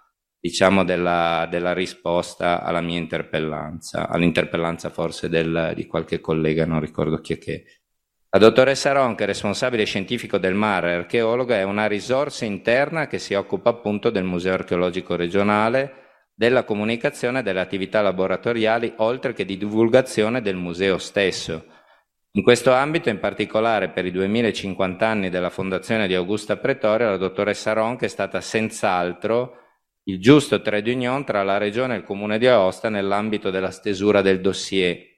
diciamo, 0.46 0.84
della, 0.84 1.48
della 1.50 1.72
risposta 1.72 2.62
alla 2.62 2.80
mia 2.80 2.98
interpellanza, 2.98 4.08
all'interpellanza 4.08 4.90
forse 4.90 5.28
del, 5.28 5.72
di 5.74 5.86
qualche 5.86 6.20
collega, 6.20 6.64
non 6.64 6.80
ricordo 6.80 7.20
chi 7.20 7.34
è 7.34 7.38
che 7.38 7.64
la 8.28 8.38
dottoressa 8.38 8.92
Ronca, 8.92 9.24
responsabile 9.24 9.84
scientifico 9.84 10.36
del 10.36 10.54
mare 10.54 10.92
archeologa, 10.94 11.56
è 11.56 11.62
una 11.62 11.86
risorsa 11.86 12.44
interna 12.44 13.06
che 13.06 13.18
si 13.18 13.34
occupa 13.34 13.70
appunto 13.70 14.10
del 14.10 14.24
Museo 14.24 14.52
archeologico 14.52 15.16
regionale, 15.16 16.04
della 16.34 16.64
comunicazione 16.64 17.42
delle 17.42 17.60
attività 17.60 18.02
laboratoriali, 18.02 18.94
oltre 18.98 19.32
che 19.32 19.46
di 19.46 19.56
divulgazione 19.56 20.42
del 20.42 20.56
museo 20.56 20.98
stesso. 20.98 21.64
In 22.32 22.42
questo 22.42 22.72
ambito, 22.72 23.08
in 23.08 23.20
particolare 23.20 23.88
per 23.88 24.04
i 24.04 24.10
2050 24.10 25.06
anni 25.06 25.30
della 25.30 25.48
fondazione 25.48 26.06
di 26.06 26.14
Augusta 26.14 26.58
Pretoria, 26.58 27.08
la 27.08 27.16
dottoressa 27.16 27.72
Ronca 27.72 28.04
è 28.04 28.08
stata 28.08 28.42
senz'altro 28.42 29.65
il 30.08 30.20
giusto 30.20 30.62
trade 30.62 30.92
union 30.92 31.24
tra 31.24 31.42
la 31.42 31.58
Regione 31.58 31.94
e 31.94 31.98
il 31.98 32.04
Comune 32.04 32.38
di 32.38 32.46
Aosta 32.46 32.88
nell'ambito 32.88 33.50
della 33.50 33.70
stesura 33.70 34.22
del 34.22 34.40
dossier. 34.40 35.14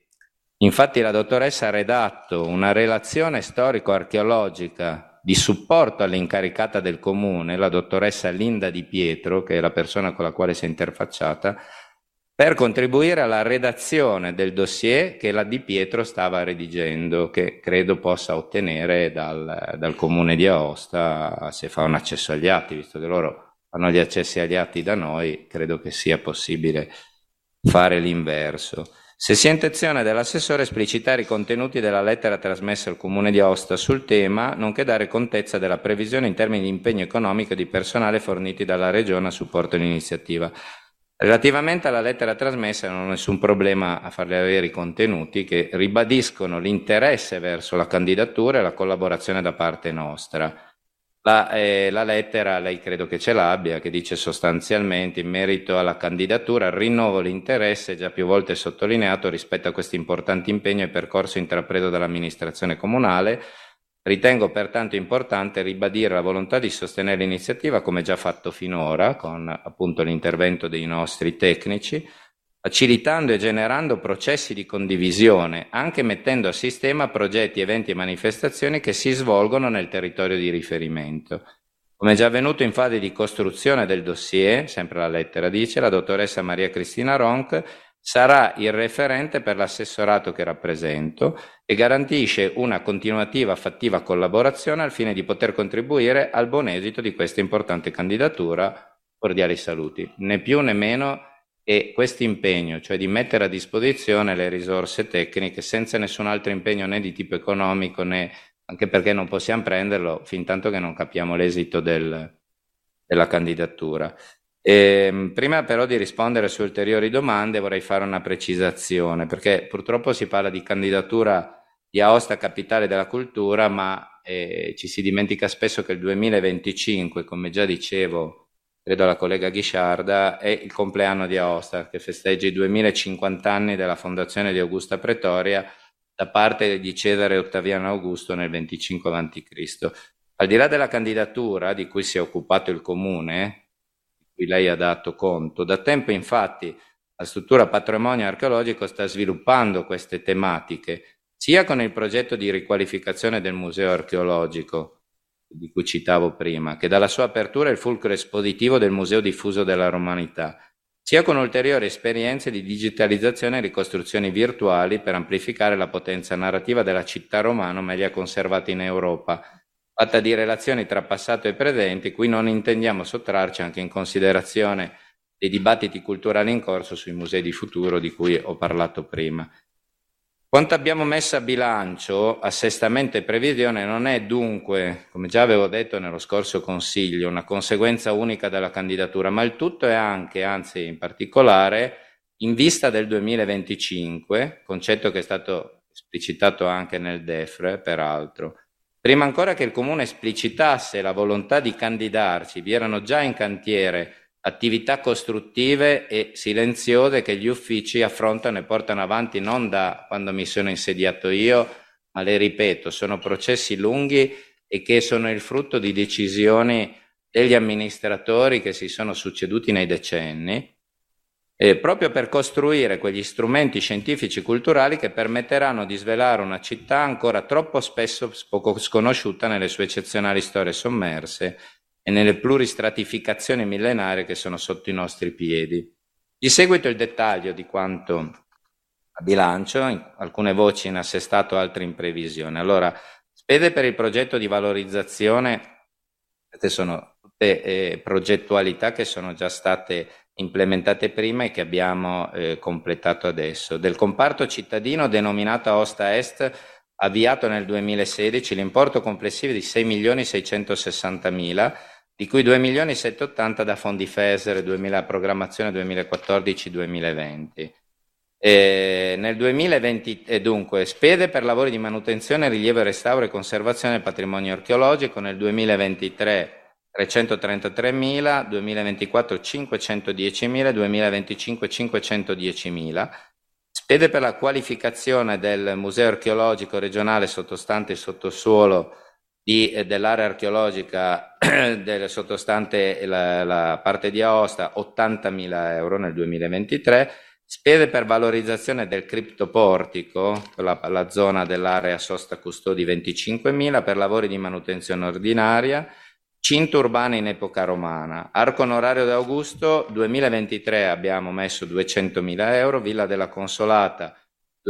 Infatti 0.58 1.00
la 1.02 1.10
dottoressa 1.10 1.68
ha 1.68 1.70
redatto 1.70 2.46
una 2.46 2.72
relazione 2.72 3.42
storico-archeologica 3.42 5.20
di 5.22 5.34
supporto 5.34 6.02
all'incaricata 6.02 6.80
del 6.80 6.98
comune, 6.98 7.56
la 7.56 7.68
dottoressa 7.68 8.30
Linda 8.30 8.70
Di 8.70 8.84
Pietro, 8.84 9.42
che 9.42 9.58
è 9.58 9.60
la 9.60 9.72
persona 9.72 10.14
con 10.14 10.24
la 10.24 10.32
quale 10.32 10.54
si 10.54 10.64
è 10.64 10.68
interfacciata, 10.68 11.56
per 12.34 12.54
contribuire 12.54 13.20
alla 13.20 13.42
redazione 13.42 14.34
del 14.34 14.54
dossier 14.54 15.18
che 15.18 15.32
la 15.32 15.42
Di 15.42 15.60
Pietro 15.60 16.02
stava 16.02 16.44
redigendo, 16.44 17.28
che 17.28 17.60
credo 17.60 17.98
possa 17.98 18.36
ottenere 18.36 19.12
dal, 19.12 19.74
dal 19.76 19.94
comune 19.94 20.34
di 20.34 20.46
Aosta 20.46 21.50
se 21.50 21.68
fa 21.68 21.82
un 21.82 21.94
accesso 21.94 22.32
agli 22.32 22.48
atti, 22.48 22.76
visto 22.76 22.98
che 22.98 23.06
loro 23.06 23.47
fanno 23.68 23.90
gli 23.90 23.98
accessi 23.98 24.40
agli 24.40 24.54
atti 24.54 24.82
da 24.82 24.94
noi, 24.94 25.46
credo 25.48 25.80
che 25.80 25.90
sia 25.90 26.18
possibile 26.18 26.90
fare 27.62 27.98
l'inverso. 28.00 28.92
Se 29.20 29.34
sia 29.34 29.50
intenzione 29.50 30.04
dell'assessore 30.04 30.62
esplicitare 30.62 31.22
i 31.22 31.26
contenuti 31.26 31.80
della 31.80 32.02
lettera 32.02 32.38
trasmessa 32.38 32.88
al 32.88 32.96
Comune 32.96 33.32
di 33.32 33.40
Aosta 33.40 33.76
sul 33.76 34.04
tema, 34.04 34.54
nonché 34.54 34.84
dare 34.84 35.08
contezza 35.08 35.58
della 35.58 35.78
previsione 35.78 36.28
in 36.28 36.34
termini 36.34 36.62
di 36.62 36.68
impegno 36.68 37.02
economico 37.02 37.52
e 37.52 37.56
di 37.56 37.66
personale 37.66 38.20
forniti 38.20 38.64
dalla 38.64 38.90
Regione 38.90 39.26
a 39.26 39.32
supporto 39.32 39.76
dell'iniziativa. 39.76 40.52
Relativamente 41.16 41.88
alla 41.88 42.00
lettera 42.00 42.36
trasmessa 42.36 42.88
non 42.88 43.06
ho 43.06 43.08
nessun 43.08 43.40
problema 43.40 44.02
a 44.02 44.10
farle 44.10 44.38
avere 44.38 44.66
i 44.66 44.70
contenuti 44.70 45.42
che 45.42 45.68
ribadiscono 45.72 46.60
l'interesse 46.60 47.40
verso 47.40 47.74
la 47.74 47.88
candidatura 47.88 48.60
e 48.60 48.62
la 48.62 48.72
collaborazione 48.72 49.42
da 49.42 49.52
parte 49.52 49.90
nostra. 49.90 50.67
La, 51.28 51.50
eh, 51.50 51.90
la, 51.90 52.04
lettera, 52.04 52.58
lei 52.58 52.80
credo 52.80 53.06
che 53.06 53.18
ce 53.18 53.34
l'abbia, 53.34 53.80
che 53.80 53.90
dice 53.90 54.16
sostanzialmente 54.16 55.20
in 55.20 55.28
merito 55.28 55.78
alla 55.78 55.98
candidatura 55.98 56.70
rinnovo 56.70 57.20
l'interesse 57.20 57.96
già 57.96 58.08
più 58.08 58.24
volte 58.24 58.54
sottolineato 58.54 59.28
rispetto 59.28 59.68
a 59.68 59.72
questo 59.72 59.94
importante 59.94 60.48
impegno 60.48 60.84
e 60.84 60.88
percorso 60.88 61.36
intrapreso 61.36 61.90
dall'amministrazione 61.90 62.78
comunale. 62.78 63.42
Ritengo 64.00 64.50
pertanto 64.50 64.96
importante 64.96 65.60
ribadire 65.60 66.14
la 66.14 66.22
volontà 66.22 66.58
di 66.58 66.70
sostenere 66.70 67.18
l'iniziativa 67.18 67.82
come 67.82 68.00
già 68.00 68.16
fatto 68.16 68.50
finora 68.50 69.16
con 69.16 69.48
appunto 69.50 70.02
l'intervento 70.02 70.66
dei 70.66 70.86
nostri 70.86 71.36
tecnici, 71.36 72.08
facilitando 72.60 73.32
e 73.32 73.38
generando 73.38 73.98
processi 73.98 74.52
di 74.52 74.66
condivisione, 74.66 75.68
anche 75.70 76.02
mettendo 76.02 76.48
a 76.48 76.52
sistema 76.52 77.08
progetti, 77.08 77.60
eventi 77.60 77.92
e 77.92 77.94
manifestazioni 77.94 78.80
che 78.80 78.92
si 78.92 79.12
svolgono 79.12 79.68
nel 79.68 79.88
territorio 79.88 80.36
di 80.36 80.50
riferimento. 80.50 81.42
Come 81.96 82.14
già 82.14 82.26
avvenuto 82.26 82.62
in 82.62 82.72
fase 82.72 82.98
di 82.98 83.12
costruzione 83.12 83.86
del 83.86 84.02
dossier, 84.02 84.68
sempre 84.68 84.98
la 84.98 85.08
lettera 85.08 85.48
dice, 85.48 85.80
la 85.80 85.88
dottoressa 85.88 86.42
Maria 86.42 86.70
Cristina 86.70 87.16
Ronc 87.16 87.62
sarà 88.00 88.54
il 88.56 88.72
referente 88.72 89.40
per 89.40 89.56
l'assessorato 89.56 90.32
che 90.32 90.44
rappresento 90.44 91.38
e 91.64 91.74
garantisce 91.74 92.52
una 92.54 92.82
continuativa 92.82 93.56
fattiva 93.56 94.02
collaborazione 94.02 94.82
al 94.82 94.92
fine 94.92 95.12
di 95.12 95.24
poter 95.24 95.52
contribuire 95.52 96.30
al 96.30 96.48
buon 96.48 96.68
esito 96.68 97.00
di 97.00 97.14
questa 97.14 97.40
importante 97.40 97.90
candidatura 97.90 98.88
Cordiali 99.18 99.56
saluti. 99.56 100.08
Né 100.18 100.38
più 100.38 100.60
né 100.60 100.72
meno 100.72 101.20
e 101.70 101.92
questo 101.92 102.22
impegno, 102.22 102.80
cioè 102.80 102.96
di 102.96 103.06
mettere 103.06 103.44
a 103.44 103.48
disposizione 103.48 104.34
le 104.34 104.48
risorse 104.48 105.06
tecniche 105.06 105.60
senza 105.60 105.98
nessun 105.98 106.26
altro 106.26 106.50
impegno 106.50 106.86
né 106.86 106.98
di 106.98 107.12
tipo 107.12 107.34
economico 107.34 108.02
né 108.04 108.32
anche 108.64 108.88
perché 108.88 109.12
non 109.12 109.28
possiamo 109.28 109.62
prenderlo 109.62 110.22
fin 110.24 110.46
tanto 110.46 110.70
che 110.70 110.78
non 110.78 110.94
capiamo 110.94 111.36
l'esito 111.36 111.80
del, 111.80 112.38
della 113.04 113.26
candidatura. 113.26 114.16
E, 114.62 115.08
ehm, 115.08 115.32
prima 115.34 115.62
però 115.64 115.84
di 115.84 115.98
rispondere 115.98 116.48
su 116.48 116.62
ulteriori 116.62 117.10
domande 117.10 117.60
vorrei 117.60 117.82
fare 117.82 118.02
una 118.02 118.22
precisazione 118.22 119.26
perché 119.26 119.66
purtroppo 119.68 120.14
si 120.14 120.26
parla 120.26 120.48
di 120.48 120.62
candidatura 120.62 121.62
di 121.90 122.00
Aosta 122.00 122.38
Capitale 122.38 122.86
della 122.86 123.06
Cultura 123.06 123.68
ma 123.68 124.22
eh, 124.22 124.74
ci 124.74 124.88
si 124.88 125.02
dimentica 125.02 125.48
spesso 125.48 125.82
che 125.82 125.92
il 125.92 125.98
2025, 125.98 127.24
come 127.24 127.50
già 127.50 127.66
dicevo 127.66 128.47
credo 128.88 129.02
alla 129.02 129.16
collega 129.16 129.50
Ghisciarda, 129.50 130.38
è 130.38 130.48
il 130.48 130.72
compleanno 130.72 131.26
di 131.26 131.36
Aosta, 131.36 131.90
che 131.90 131.98
festeggia 131.98 132.46
i 132.46 132.52
2050 132.52 133.52
anni 133.52 133.76
della 133.76 133.96
fondazione 133.96 134.50
di 134.50 134.58
Augusta 134.58 134.96
Pretoria 134.96 135.70
da 136.14 136.26
parte 136.28 136.80
di 136.80 136.94
Cesare 136.94 137.36
Ottaviano 137.36 137.86
Augusto 137.86 138.34
nel 138.34 138.48
25 138.48 139.14
a.C. 139.14 139.90
Al 140.36 140.46
di 140.46 140.56
là 140.56 140.68
della 140.68 140.88
candidatura 140.88 141.74
di 141.74 141.86
cui 141.86 142.02
si 142.02 142.16
è 142.16 142.20
occupato 142.22 142.70
il 142.70 142.80
comune, 142.80 143.72
di 144.16 144.24
cui 144.34 144.46
lei 144.46 144.68
ha 144.68 144.74
dato 144.74 145.14
conto, 145.14 145.64
da 145.64 145.76
tempo 145.76 146.10
infatti 146.10 146.74
la 147.14 147.24
struttura 147.26 147.66
patrimonio 147.66 148.26
archeologico 148.26 148.86
sta 148.86 149.06
sviluppando 149.06 149.84
queste 149.84 150.22
tematiche, 150.22 151.18
sia 151.36 151.64
con 151.64 151.82
il 151.82 151.92
progetto 151.92 152.36
di 152.36 152.50
riqualificazione 152.50 153.42
del 153.42 153.52
museo 153.52 153.90
archeologico, 153.90 154.97
di 155.48 155.70
cui 155.70 155.84
citavo 155.84 156.36
prima, 156.36 156.76
che 156.76 156.88
dalla 156.88 157.08
sua 157.08 157.24
apertura 157.24 157.68
è 157.68 157.72
il 157.72 157.78
fulcro 157.78 158.12
espositivo 158.12 158.78
del 158.78 158.90
Museo 158.90 159.20
diffuso 159.20 159.64
della 159.64 159.88
Romanità, 159.88 160.58
sia 161.02 161.22
con 161.22 161.38
ulteriori 161.38 161.86
esperienze 161.86 162.50
di 162.50 162.62
digitalizzazione 162.62 163.58
e 163.58 163.62
ricostruzioni 163.62 164.30
virtuali 164.30 165.00
per 165.00 165.14
amplificare 165.14 165.74
la 165.74 165.88
potenza 165.88 166.36
narrativa 166.36 166.82
della 166.82 167.04
città 167.04 167.40
romana 167.40 167.80
meglio 167.80 168.10
conservata 168.10 168.70
in 168.70 168.82
Europa, 168.82 169.42
fatta 169.94 170.20
di 170.20 170.34
relazioni 170.34 170.84
tra 170.84 171.02
passato 171.02 171.48
e 171.48 171.54
presente, 171.54 172.12
cui 172.12 172.28
non 172.28 172.46
intendiamo 172.46 173.04
sottrarci 173.04 173.62
anche 173.62 173.80
in 173.80 173.88
considerazione 173.88 174.98
dei 175.38 175.48
dibattiti 175.48 176.02
culturali 176.02 176.50
in 176.50 176.60
corso 176.60 176.94
sui 176.94 177.12
musei 177.12 177.40
di 177.40 177.52
futuro 177.52 177.98
di 177.98 178.10
cui 178.10 178.38
ho 178.42 178.56
parlato 178.58 179.04
prima. 179.04 179.48
Quanto 180.50 180.72
abbiamo 180.72 181.04
messo 181.04 181.36
a 181.36 181.42
bilancio, 181.42 182.38
assestamento 182.40 183.18
e 183.18 183.22
previsione 183.22 183.84
non 183.84 184.06
è 184.06 184.22
dunque, 184.22 185.04
come 185.10 185.28
già 185.28 185.42
avevo 185.42 185.66
detto 185.66 185.98
nello 185.98 186.18
scorso 186.18 186.62
Consiglio, 186.62 187.28
una 187.28 187.44
conseguenza 187.44 188.12
unica 188.12 188.48
della 188.48 188.70
candidatura, 188.70 189.28
ma 189.28 189.42
il 189.42 189.56
tutto 189.56 189.86
è 189.86 189.92
anche, 189.92 190.44
anzi 190.44 190.86
in 190.86 190.96
particolare, 190.96 191.96
in 192.38 192.54
vista 192.54 192.88
del 192.88 193.06
2025, 193.08 194.62
concetto 194.64 195.10
che 195.10 195.18
è 195.18 195.22
stato 195.22 195.82
esplicitato 195.92 196.66
anche 196.66 196.96
nel 196.96 197.24
DEFRE, 197.24 197.80
peraltro. 197.80 198.54
Prima 198.98 199.26
ancora 199.26 199.52
che 199.52 199.64
il 199.64 199.70
Comune 199.70 200.04
esplicitasse 200.04 201.02
la 201.02 201.12
volontà 201.12 201.60
di 201.60 201.74
candidarci, 201.74 202.62
vi 202.62 202.72
erano 202.72 203.02
già 203.02 203.20
in 203.20 203.34
cantiere 203.34 204.27
attività 204.48 205.00
costruttive 205.00 206.06
e 206.08 206.32
silenziose 206.34 207.22
che 207.22 207.36
gli 207.36 207.46
uffici 207.46 208.02
affrontano 208.02 208.58
e 208.58 208.64
portano 208.64 209.02
avanti 209.02 209.40
non 209.40 209.68
da 209.68 210.04
quando 210.08 210.32
mi 210.32 210.44
sono 210.44 210.68
insediato 210.70 211.28
io, 211.28 211.68
ma 212.12 212.22
le 212.22 212.36
ripeto, 212.36 212.90
sono 212.90 213.18
processi 213.18 213.76
lunghi 213.76 214.34
e 214.66 214.82
che 214.82 215.00
sono 215.00 215.30
il 215.30 215.40
frutto 215.40 215.78
di 215.78 215.92
decisioni 215.92 216.94
degli 217.30 217.54
amministratori 217.54 218.60
che 218.60 218.72
si 218.72 218.88
sono 218.88 219.14
succeduti 219.14 219.70
nei 219.72 219.86
decenni, 219.86 220.76
eh, 221.56 221.76
proprio 221.76 222.10
per 222.10 222.28
costruire 222.28 222.98
quegli 222.98 223.22
strumenti 223.22 223.80
scientifici 223.80 224.38
e 224.38 224.42
culturali 224.42 224.96
che 224.96 225.10
permetteranno 225.10 225.84
di 225.84 225.96
svelare 225.96 226.42
una 226.42 226.60
città 226.60 226.98
ancora 226.98 227.42
troppo 227.42 227.80
spesso 227.80 228.32
poco 228.48 228.78
sconosciuta 228.78 229.48
nelle 229.48 229.68
sue 229.68 229.84
eccezionali 229.84 230.40
storie 230.40 230.72
sommerse 230.72 231.58
e 232.08 232.10
nelle 232.10 232.38
pluristratificazioni 232.38 233.66
millenarie 233.66 234.24
che 234.24 234.34
sono 234.34 234.56
sotto 234.56 234.88
i 234.88 234.94
nostri 234.94 235.30
piedi. 235.32 235.94
Di 236.38 236.48
seguito 236.48 236.88
il 236.88 236.96
dettaglio 236.96 237.52
di 237.52 237.66
quanto 237.66 238.16
a 239.12 239.22
bilancio, 239.22 239.82
alcune 240.16 240.54
voci 240.54 240.88
in 240.88 240.96
assestato, 240.96 241.58
altre 241.58 241.84
in 241.84 241.94
previsione. 241.94 242.60
Allora, 242.60 242.98
spese 243.30 243.72
per 243.72 243.84
il 243.84 243.94
progetto 243.94 244.38
di 244.38 244.46
valorizzazione, 244.46 245.88
queste 246.48 246.70
sono 246.70 247.18
tutte 247.20 247.62
eh, 247.62 247.98
progettualità 247.98 248.92
che 248.92 249.04
sono 249.04 249.34
già 249.34 249.50
state 249.50 250.08
implementate 250.36 251.10
prima 251.10 251.44
e 251.44 251.50
che 251.50 251.60
abbiamo 251.60 252.32
eh, 252.32 252.58
completato 252.58 253.26
adesso. 253.26 253.76
Del 253.76 253.96
comparto 253.96 254.46
cittadino 254.46 255.08
denominato 255.08 255.74
Osta 255.74 256.16
Est, 256.16 256.50
avviato 257.00 257.48
nel 257.48 257.66
2016, 257.66 258.54
l'importo 258.54 259.02
complessivo 259.02 259.52
di 259.52 259.60
6 259.60 259.84
milioni 259.84 260.24
660 260.24 261.28
mila, 261.28 261.76
di 262.18 262.26
cui 262.26 262.42
2 262.42 262.58
milioni 262.58 262.96
780 262.96 263.62
da 263.62 263.76
fondi 263.76 264.04
FESER 264.04 264.64
2000, 264.64 265.04
programmazione 265.04 265.70
2014-2020. 265.70 267.72
E 268.40 269.14
nel 269.16 269.36
2020, 269.36 270.24
e 270.26 270.40
dunque, 270.40 270.84
spese 270.84 271.28
per 271.28 271.44
lavori 271.44 271.70
di 271.70 271.78
manutenzione, 271.78 272.48
rilievo, 272.48 272.82
restauro 272.82 273.24
e 273.24 273.28
conservazione 273.28 273.94
del 273.94 274.02
patrimonio 274.02 274.52
archeologico 274.52 275.20
nel 275.20 275.36
2023 275.36 276.54
333.000, 276.90 278.48
2024 278.48 279.36
510.000, 279.36 280.72
2025 280.72 281.68
510.000. 281.68 283.10
Spese 283.70 284.08
per 284.08 284.22
la 284.22 284.34
qualificazione 284.34 285.38
del 285.38 285.74
Museo 285.76 286.08
archeologico 286.08 286.80
regionale 286.80 287.28
sottostante 287.28 287.92
il 287.92 287.98
sottosuolo 287.98 288.92
eh, 289.48 289.86
dell'area 289.86 290.26
archeologica 290.26 291.36
del 291.82 292.10
sottostante 292.10 293.00
la, 293.06 293.44
la 293.44 293.80
parte 293.82 294.10
di 294.10 294.20
Aosta 294.20 294.74
80.000 294.76 295.72
euro 295.76 295.98
nel 295.98 296.12
2023, 296.12 297.10
spese 297.44 297.88
per 297.88 298.04
valorizzazione 298.04 298.86
del 298.86 299.06
criptoportico, 299.06 300.50
la, 300.56 300.78
la 300.88 301.08
zona 301.08 301.46
dell'area 301.46 301.96
sosta 301.96 302.36
custodi 302.36 302.84
25.000, 302.84 303.82
per 303.82 303.96
lavori 303.96 304.28
di 304.28 304.36
manutenzione 304.36 305.06
ordinaria, 305.06 305.88
cinta 306.38 306.76
urbana 306.76 307.16
in 307.16 307.28
epoca 307.28 307.64
romana, 307.64 308.28
arco 308.32 308.64
onorario 308.64 309.06
d'Augusto 309.06 309.86
2023 309.90 310.88
abbiamo 310.88 311.32
messo 311.32 311.64
200.000 311.64 312.52
euro, 312.52 312.80
Villa 312.80 313.06
della 313.06 313.28
Consolata 313.28 314.14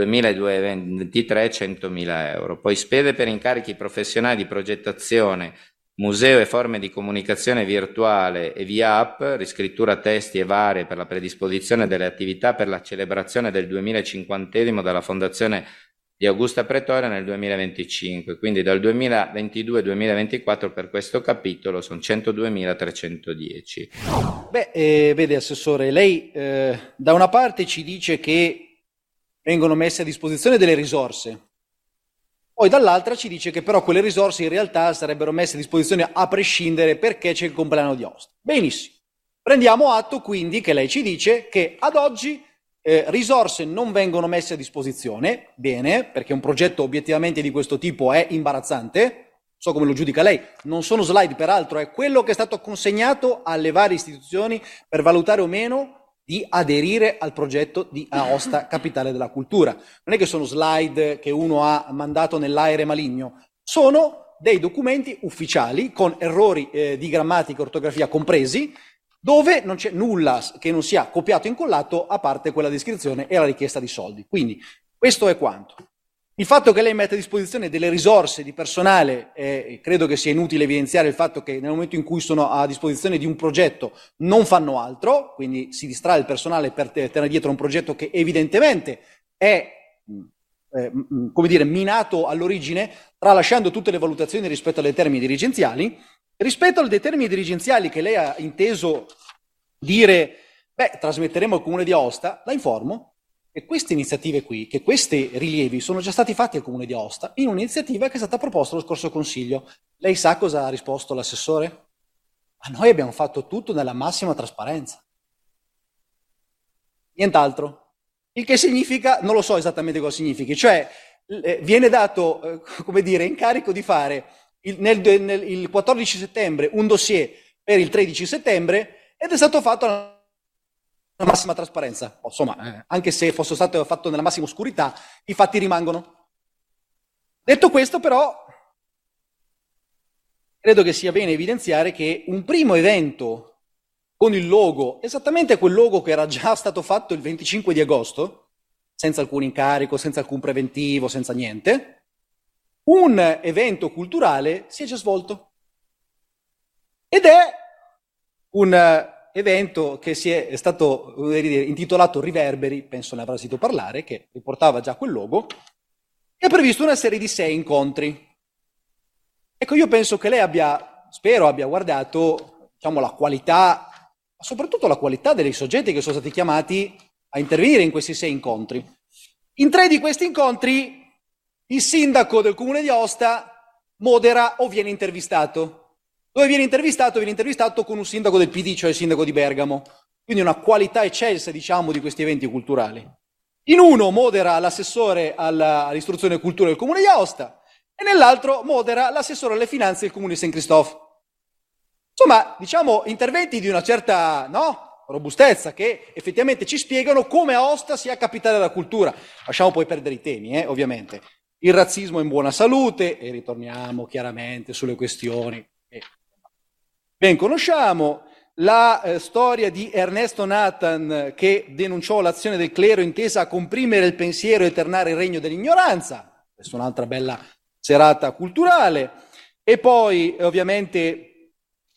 2023 0.07 1.51
100.000 1.51 2.35
euro. 2.35 2.61
Poi 2.61 2.77
spese 2.77 3.15
per 3.15 3.29
incarichi 3.29 3.75
professionali 3.75 4.37
di 4.37 4.47
progettazione, 4.47 5.55
museo 5.97 6.39
e 6.39 6.47
forme 6.47 6.79
di 6.79 6.91
comunicazione 6.91 7.65
virtuale 7.65 8.55
e 8.55 8.65
via 8.65 8.99
app, 8.99 9.21
riscrittura 9.37 9.97
testi 9.97 10.39
e 10.39 10.45
varie 10.45 10.87
per 10.87 10.97
la 10.97 11.07
predisposizione 11.07 11.87
delle 11.87 12.05
attività 12.05 12.55
per 12.55 12.69
la 12.69 12.83
celebrazione 12.83 13.51
del 13.51 13.67
2050 13.67 14.83
della 14.83 15.01
Fondazione 15.01 15.67
di 16.21 16.27
Augusta 16.27 16.65
Pretoria 16.65 17.09
nel 17.09 17.25
2025, 17.25 18.39
quindi 18.39 18.63
dal 18.63 18.81
2022-2024 18.81 20.73
per 20.73 20.91
questo 20.91 21.21
capitolo 21.21 21.81
sono 21.81 22.01
102.310. 22.01 24.49
Beh, 24.51 24.71
eh, 24.73 25.13
vede 25.15 25.37
Assessore, 25.37 25.93
lei 25.93 26.33
eh, 26.33 26.77
da 26.97 27.13
una 27.13 27.29
parte 27.29 27.65
ci 27.67 27.85
dice 27.85 28.19
che 28.19 28.68
vengono 29.49 29.75
messe 29.75 30.03
a 30.03 30.05
disposizione 30.05 30.59
delle 30.59 30.75
risorse. 30.75 31.53
Poi 32.53 32.69
dall'altra 32.69 33.15
ci 33.15 33.29
dice 33.29 33.51
che 33.51 33.63
però 33.63 33.83
quelle 33.83 34.03
risorse 34.03 34.43
in 34.43 34.51
realtà 34.51 34.93
sarebbero 34.93 35.33
messe 35.33 35.55
a 35.55 35.57
disposizione 35.57 36.07
a 36.13 36.29
prescindere 36.29 36.97
perché 36.97 37.33
c'è 37.33 37.47
il 37.47 37.55
compleanno 37.55 37.95
di 37.95 38.05
Aosta. 38.05 38.31
Benissimo. 38.43 38.97
Prendiamo 39.41 39.91
atto 39.93 40.21
quindi 40.21 40.61
che 40.61 40.75
lei 40.75 40.87
ci 40.87 41.01
dice 41.01 41.49
che 41.49 41.77
ad 41.79 41.97
oggi 41.97 42.45
eh, 42.83 43.05
risorse 43.09 43.65
non 43.65 43.91
vengono 43.91 44.27
messe 44.27 44.53
a 44.53 44.57
disposizione, 44.59 45.55
bene, 45.55 46.05
perché 46.05 46.35
un 46.35 46.41
progetto 46.41 46.83
obiettivamente 46.83 47.41
di 47.41 47.51
questo 47.51 47.79
tipo 47.79 48.13
è 48.13 48.27
imbarazzante, 48.29 49.45
so 49.57 49.73
come 49.73 49.87
lo 49.87 49.95
giudica 49.95 50.21
lei, 50.21 50.39
non 50.65 50.83
sono 50.83 51.01
slide 51.01 51.37
peraltro, 51.37 51.79
è 51.79 51.91
quello 51.91 52.23
che 52.23 52.33
è 52.33 52.35
stato 52.35 52.61
consegnato 52.61 53.41
alle 53.45 53.73
varie 53.73 53.97
istituzioni 53.97 54.63
per 54.87 55.01
valutare 55.01 55.41
o 55.41 55.47
meno 55.47 55.99
di 56.29 56.45
aderire 56.47 57.17
al 57.19 57.33
progetto 57.33 57.89
di 57.91 58.07
Aosta 58.11 58.67
Capitale 58.67 59.13
della 59.13 59.31
Cultura. 59.31 59.73
Non 59.73 60.15
è 60.15 60.19
che 60.19 60.27
sono 60.27 60.45
slide 60.45 61.21
che 61.21 61.31
uno 61.31 61.63
ha 61.63 61.87
mandato 61.91 62.37
nell'aere 62.37 62.85
maligno, 62.85 63.47
sono 63.63 64.35
dei 64.39 64.59
documenti 64.59 65.17
ufficiali 65.23 65.91
con 65.91 66.17
errori 66.19 66.69
eh, 66.71 66.99
di 66.99 67.09
grammatica 67.09 67.61
e 67.61 67.63
ortografia 67.63 68.09
compresi, 68.09 68.75
dove 69.19 69.63
non 69.63 69.77
c'è 69.77 69.91
nulla 69.91 70.45
che 70.59 70.71
non 70.71 70.83
sia 70.83 71.07
copiato 71.07 71.47
e 71.47 71.51
incollato 71.51 72.07
a 72.07 72.19
parte 72.19 72.53
quella 72.53 72.69
descrizione 72.69 73.27
e 73.27 73.39
la 73.39 73.47
richiesta 73.47 73.81
di 73.81 73.89
soldi. 73.89 74.27
Quindi 74.29 74.61
questo 74.99 75.29
è 75.29 75.39
quanto. 75.39 75.77
Il 76.41 76.47
fatto 76.47 76.73
che 76.73 76.83
lei 76.83 76.95
metta 76.95 77.15
a 77.15 77.17
disposizione 77.17 77.69
delle 77.69 77.89
risorse 77.89 78.45
di 78.45 78.53
personale, 78.53 79.33
eh, 79.35 79.81
credo 79.83 80.07
che 80.07 80.17
sia 80.17 80.31
inutile 80.31 80.63
evidenziare 80.63 81.09
il 81.09 81.15
fatto 81.15 81.43
che 81.43 81.59
nel 81.59 81.71
momento 81.71 81.97
in 81.97 82.05
cui 82.05 82.21
sono 82.21 82.49
a 82.49 82.65
disposizione 82.65 83.19
di 83.19 83.27
un 83.27 83.35
progetto 83.35 83.91
non 84.19 84.47
fanno 84.47 84.79
altro, 84.79 85.35
quindi 85.35 85.73
si 85.73 85.89
distrae 85.89 86.21
il 86.21 86.27
personale 86.27 86.71
per 86.71 86.91
tenere 86.91 87.27
dietro 87.27 87.51
un 87.51 87.57
progetto 87.57 87.97
che 87.97 88.11
evidentemente 88.13 89.01
è 89.37 89.69
eh, 90.71 90.93
come 91.33 91.49
dire, 91.49 91.65
minato 91.65 92.29
all'origine, 92.29 92.89
tralasciando 93.19 93.73
tutte 93.73 93.91
le 93.91 93.99
valutazioni 93.99 94.47
rispetto 94.47 94.79
alle 94.79 94.95
termini 94.95 95.19
dirigenziali. 95.19 95.99
Rispetto 96.37 96.79
alle 96.79 97.01
termini 97.01 97.27
dirigenziali 97.27 97.89
che 97.89 98.01
lei 98.01 98.15
ha 98.15 98.37
inteso 98.39 99.09
dire, 99.77 100.37
beh, 100.73 100.99
trasmetteremo 101.01 101.57
al 101.57 101.63
Comune 101.63 101.83
di 101.83 101.91
Aosta, 101.91 102.45
la 102.47 102.53
informo 102.53 103.15
che 103.51 103.65
queste 103.65 103.93
iniziative 103.93 104.43
qui, 104.43 104.67
che 104.67 104.83
questi 104.83 105.31
rilievi 105.35 105.81
sono 105.81 106.01
già 106.01 106.13
stati 106.13 106.35
fatti 106.35 106.57
al 106.57 106.63
Comune 106.63 106.87
di 106.87 106.93
Aosta 106.93 107.33
in 107.37 107.49
un'iniziativa 107.49 108.09
che 108.09 108.15
è 108.15 108.19
stata 108.19 108.39
proposta 108.39 108.75
allo 108.75 108.85
scorso 108.85 109.11
Consiglio. 109.11 109.71
Lei 109.97 110.15
sa 110.15 110.37
cosa 110.37 110.65
ha 110.65 110.69
risposto 110.69 111.15
l'assessore? 111.15 111.87
Ma 112.59 112.79
noi 112.79 112.89
abbiamo 112.89 113.13
fatto 113.13 113.47
tutto 113.47 113.73
nella 113.73 113.93
massima 113.93 114.35
trasparenza. 114.35 115.03
Nient'altro. 117.15 117.95
Il 118.33 118.45
che 118.45 118.57
significa, 118.57 119.19
non 119.23 119.35
lo 119.35 119.43
so 119.43 119.57
esattamente 119.57 119.99
cosa 119.99 120.17
significhi, 120.17 120.55
cioè 120.55 120.89
eh, 121.27 121.59
viene 121.63 121.89
dato, 121.89 122.43
eh, 122.43 122.61
come 122.85 123.03
dire, 123.03 123.25
incarico 123.25 123.73
di 123.73 123.83
fare 123.83 124.25
il, 124.61 124.77
nel, 124.79 125.01
nel, 125.21 125.43
il 125.43 125.71
14 125.71 126.19
settembre 126.19 126.71
un 126.73 126.87
dossier 126.87 127.31
per 127.63 127.79
il 127.79 127.89
13 127.89 128.27
settembre 128.27 129.15
ed 129.17 129.33
è 129.33 129.37
stato 129.37 129.61
fatto 129.61 129.87
massima 131.25 131.55
trasparenza. 131.55 132.21
Insomma, 132.23 132.79
eh, 132.79 132.85
anche 132.89 133.11
se 133.11 133.33
fosse 133.33 133.55
stato 133.55 133.85
fatto 133.85 134.11
nella 134.11 134.23
massima 134.23 134.47
oscurità, 134.47 134.95
i 135.25 135.35
fatti 135.35 135.59
rimangono. 135.59 136.27
Detto 137.43 137.71
questo, 137.71 137.99
però, 137.99 138.45
credo 140.61 140.83
che 140.83 140.93
sia 140.93 141.13
bene 141.13 141.33
evidenziare 141.33 141.93
che 141.93 142.25
un 142.29 142.45
primo 142.45 142.75
evento 142.75 143.63
con 144.17 144.35
il 144.35 144.47
logo, 144.49 145.01
esattamente 145.01 145.59
quel 145.59 145.73
logo 145.73 146.03
che 146.03 146.11
era 146.11 146.27
già 146.27 146.55
stato 146.55 146.83
fatto 146.83 147.15
il 147.15 147.21
25 147.21 147.73
di 147.73 147.81
agosto, 147.81 148.51
senza 148.95 149.21
alcun 149.21 149.45
incarico, 149.45 149.97
senza 149.97 150.21
alcun 150.21 150.41
preventivo, 150.41 151.09
senza 151.09 151.33
niente, 151.33 152.03
un 152.85 153.19
evento 153.43 153.91
culturale 153.91 154.65
si 154.69 154.83
è 154.83 154.87
già 154.87 154.97
svolto. 154.97 155.53
Ed 157.09 157.25
è 157.25 157.55
un 158.51 159.17
evento 159.39 159.99
che 159.99 160.15
si 160.15 160.31
è, 160.31 160.49
è 160.49 160.57
stato 160.57 161.15
dire, 161.17 161.63
intitolato 161.63 162.21
Riverberi, 162.21 162.83
penso 162.83 163.17
ne 163.17 163.23
avrà 163.23 163.37
sentito 163.37 163.59
parlare, 163.59 164.05
che 164.05 164.29
riportava 164.33 164.81
già 164.81 164.95
quel 164.97 165.13
logo, 165.13 165.47
e 166.37 166.47
ha 166.47 166.49
previsto 166.49 166.83
una 166.83 166.97
serie 166.97 167.19
di 167.19 167.29
sei 167.29 167.55
incontri. 167.55 168.27
Ecco, 169.57 169.75
io 169.75 169.89
penso 169.89 170.19
che 170.19 170.29
lei 170.29 170.41
abbia, 170.41 171.07
spero 171.11 171.49
abbia 171.49 171.67
guardato, 171.67 172.71
diciamo, 172.75 173.01
la 173.01 173.11
qualità 173.11 173.89
ma 174.39 174.45
soprattutto 174.45 174.87
la 174.87 174.97
qualità 174.97 175.35
dei 175.35 175.53
soggetti 175.53 175.93
che 175.93 176.01
sono 176.01 176.15
stati 176.15 176.31
chiamati 176.31 176.97
a 177.31 177.41
intervenire 177.41 177.83
in 177.83 177.91
questi 177.91 178.15
sei 178.15 178.31
incontri. 178.31 178.85
In 179.55 179.69
tre 179.69 179.89
di 179.89 179.99
questi 179.99 180.27
incontri 180.27 181.05
il 181.67 181.83
sindaco 181.83 182.41
del 182.41 182.55
comune 182.55 182.81
di 182.81 182.89
Aosta 182.89 183.53
modera 183.97 184.55
o 184.59 184.69
viene 184.69 184.91
intervistato. 184.91 185.78
Dove 186.39 186.51
viene 186.51 186.63
intervistato? 186.63 187.15
Viene 187.15 187.31
intervistato 187.31 187.83
con 187.83 187.99
un 187.99 188.05
sindaco 188.05 188.39
del 188.39 188.49
PD, 188.49 188.77
cioè 188.77 188.91
il 188.91 188.95
sindaco 188.95 189.25
di 189.25 189.33
Bergamo. 189.33 189.83
Quindi 190.25 190.41
una 190.41 190.55
qualità 190.55 191.03
eccelsa, 191.03 191.51
diciamo, 191.51 191.91
di 191.91 191.99
questi 191.99 192.23
eventi 192.23 192.47
culturali. 192.47 193.05
In 193.65 193.81
uno 193.81 194.13
modera 194.13 194.57
l'assessore 194.61 195.35
all'istruzione 195.37 196.37
e 196.37 196.39
cultura 196.39 196.69
del 196.69 196.79
comune 196.79 197.01
di 197.01 197.07
Aosta 197.07 197.61
e 197.93 198.05
nell'altro 198.05 198.63
modera 198.63 199.11
l'assessore 199.11 199.55
alle 199.55 199.67
finanze 199.67 200.03
del 200.03 200.13
comune 200.13 200.35
di 200.35 200.39
St. 200.39 200.51
Christophe. 200.51 200.97
Insomma, 202.11 202.55
diciamo, 202.57 203.03
interventi 203.07 203.59
di 203.59 203.67
una 203.67 203.83
certa 203.83 204.47
no, 204.49 205.07
robustezza 205.09 205.73
che 205.73 206.13
effettivamente 206.15 206.67
ci 206.67 206.79
spiegano 206.79 207.27
come 207.27 207.55
Aosta 207.55 207.97
sia 207.97 208.17
capitale 208.17 208.59
della 208.59 208.71
cultura. 208.71 209.13
Lasciamo 209.45 209.73
poi 209.73 209.87
perdere 209.87 210.15
i 210.15 210.21
temi, 210.21 210.57
eh, 210.57 210.67
ovviamente. 210.67 211.21
Il 211.59 211.75
razzismo 211.75 212.21
in 212.21 212.29
buona 212.29 212.53
salute, 212.53 213.19
e 213.19 213.33
ritorniamo 213.33 214.07
chiaramente 214.07 214.73
sulle 214.73 214.95
questioni 214.95 215.69
ben 217.19 217.37
conosciamo, 217.37 218.23
la 218.61 219.03
eh, 219.03 219.19
storia 219.19 219.71
di 219.71 219.91
Ernesto 219.93 220.45
Nathan 220.45 221.35
che 221.37 221.67
denunciò 221.69 222.21
l'azione 222.21 222.57
del 222.57 222.73
clero 222.73 223.03
intesa 223.03 223.43
a 223.43 223.47
comprimere 223.47 224.07
il 224.07 224.15
pensiero 224.15 224.65
e 224.65 224.69
eternare 224.69 225.11
il 225.11 225.17
regno 225.17 225.41
dell'ignoranza, 225.41 226.47
questa 226.55 226.77
è 226.77 226.81
un'altra 226.81 227.07
bella 227.07 227.39
serata 227.79 228.33
culturale, 228.33 229.13
e 229.63 229.79
poi 229.79 230.37
ovviamente 230.41 231.29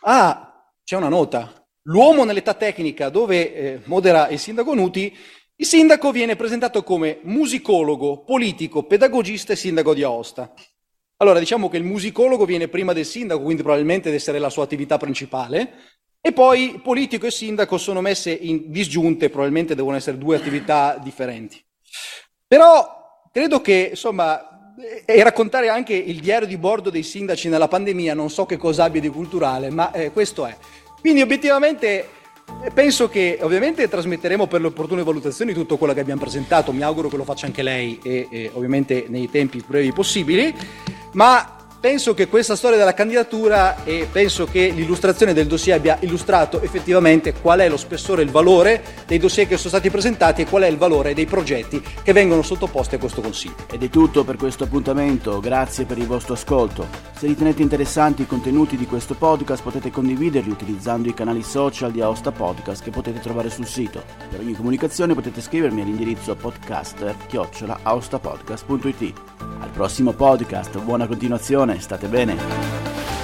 Ah, 0.04 0.66
c'è 0.84 0.96
una 0.96 1.10
nota. 1.10 1.64
L'uomo 1.84 2.24
nell'età 2.24 2.56
tecnica 2.56 3.10
dove 3.10 3.54
eh, 3.54 3.82
modera 3.86 4.30
il 4.30 4.40
sindaco 4.40 4.74
Nuti, 4.74 5.16
il 5.56 5.66
sindaco 5.66 6.12
viene 6.12 6.36
presentato 6.36 6.84
come 6.84 7.20
musicologo, 7.24 8.24
politico, 8.24 8.84
pedagogista 8.84 9.54
e 9.54 9.56
sindaco 9.56 9.94
di 9.94 10.02
Aosta. 10.02 10.54
Allora, 11.22 11.38
diciamo 11.38 11.70
che 11.70 11.78
il 11.78 11.84
musicologo 11.84 12.46
viene 12.46 12.68
prima 12.68 12.94
del 12.94 13.06
sindaco, 13.06 13.44
quindi 13.44 13.62
probabilmente 13.62 14.06
deve 14.06 14.16
essere 14.16 14.40
la 14.40 14.50
sua 14.50 14.64
attività 14.64 14.98
principale, 14.98 15.74
e 16.20 16.32
poi 16.32 16.80
politico 16.84 17.28
e 17.28 17.32
sindaco 17.32 17.78
sono 17.78 18.02
messe 18.02 18.32
in 18.32 18.72
disgiunte, 18.72 19.30
probabilmente 19.30 19.76
devono 19.76 19.96
essere 19.96 20.18
due 20.18 20.36
attività 20.36 21.00
differenti. 21.02 21.64
Però 22.48 23.28
credo 23.32 23.62
che, 23.62 23.90
insomma, 23.92 24.74
e 25.06 25.22
raccontare 25.22 25.70
anche 25.70 25.94
il 25.94 26.20
diario 26.22 26.48
di 26.48 26.58
bordo 26.58 26.90
dei 26.90 27.04
sindaci 27.04 27.50
nella 27.50 27.68
pandemia, 27.68 28.16
non 28.16 28.32
so 28.32 28.48
che 28.48 28.58
cosa 28.58 28.86
abbia 28.86 29.02
di 29.02 29.10
culturale, 29.10 29.70
ma 29.70 29.92
eh, 29.92 30.12
questo 30.12 30.48
è. 30.48 30.58
Quindi 31.02 31.22
obiettivamente 31.22 32.08
eh, 32.64 32.72
penso 32.72 33.10
che 33.10 33.38
ovviamente 33.42 33.88
trasmetteremo 33.88 34.48
per 34.48 34.62
le 34.62 34.68
opportune 34.68 35.04
valutazioni 35.04 35.54
tutto 35.54 35.78
quello 35.78 35.94
che 35.94 36.00
abbiamo 36.00 36.22
presentato, 36.22 36.72
mi 36.72 36.82
auguro 36.82 37.10
che 37.10 37.18
lo 37.18 37.26
faccia 37.26 37.46
anche 37.46 37.62
lei 37.62 38.00
e, 38.04 38.28
e 38.32 38.50
ovviamente 38.54 39.06
nei 39.08 39.30
tempi 39.30 39.64
brevi 39.66 39.94
possibili, 39.94 40.54
ma 41.14 41.61
Penso 41.82 42.14
che 42.14 42.28
questa 42.28 42.56
storia 42.56 42.78
della 42.78 42.94
candidatura 42.94 43.84
e 43.84 44.08
penso 44.12 44.46
che 44.46 44.70
l'illustrazione 44.70 45.34
del 45.34 45.48
dossier 45.48 45.78
abbia 45.78 45.98
illustrato 46.02 46.62
effettivamente 46.62 47.34
qual 47.34 47.62
è 47.62 47.68
lo 47.68 47.76
spessore 47.76 48.22
e 48.22 48.26
il 48.26 48.30
valore 48.30 48.84
dei 49.08 49.18
dossier 49.18 49.48
che 49.48 49.58
sono 49.58 49.70
stati 49.70 49.90
presentati 49.90 50.44
e 50.44 50.46
qual 50.46 50.62
è 50.62 50.68
il 50.68 50.78
valore 50.78 51.16
dei 51.16 51.26
progetti 51.26 51.84
che 52.04 52.14
vengono 52.14 52.44
sottoposti 52.44 52.94
a 52.94 53.00
questo 53.00 53.22
Consiglio. 53.22 53.56
Ed 53.72 53.82
è 53.82 53.90
tutto 53.90 54.24
per 54.24 54.36
questo 54.36 54.66
appuntamento, 54.66 55.40
grazie 55.40 55.86
per 55.86 55.98
il 55.98 56.06
vostro 56.06 56.36
ascolto. 56.36 56.88
Se 57.18 57.26
ritenete 57.26 57.64
interessanti 57.64 58.22
i 58.22 58.28
contenuti 58.28 58.78
di 58.78 58.86
questo 58.86 59.16
podcast 59.16 59.64
potete 59.64 59.90
condividerli 59.90 60.52
utilizzando 60.52 61.10
i 61.10 61.16
canali 61.16 61.42
social 61.42 61.92
di 61.92 62.02
Aosta 62.02 62.32
Podcast 62.32 62.84
che 62.84 62.92
potete 62.92 63.20
trovare 63.22 63.50
sul 63.50 63.66
sito. 63.66 64.04
Per 64.30 64.40
ogni 64.40 64.54
comunicazione 64.54 65.16
potete 65.16 65.42
scrivermi 65.42 65.82
all'indirizzo 65.82 66.36
podcaster-aostapodcast.it. 66.36 69.14
Al 69.62 69.70
prossimo 69.70 70.14
podcast, 70.14 70.80
buona 70.80 71.06
continuazione, 71.06 71.71
settimane, 71.80 71.80
state 71.80 72.08
bene. 72.08 73.21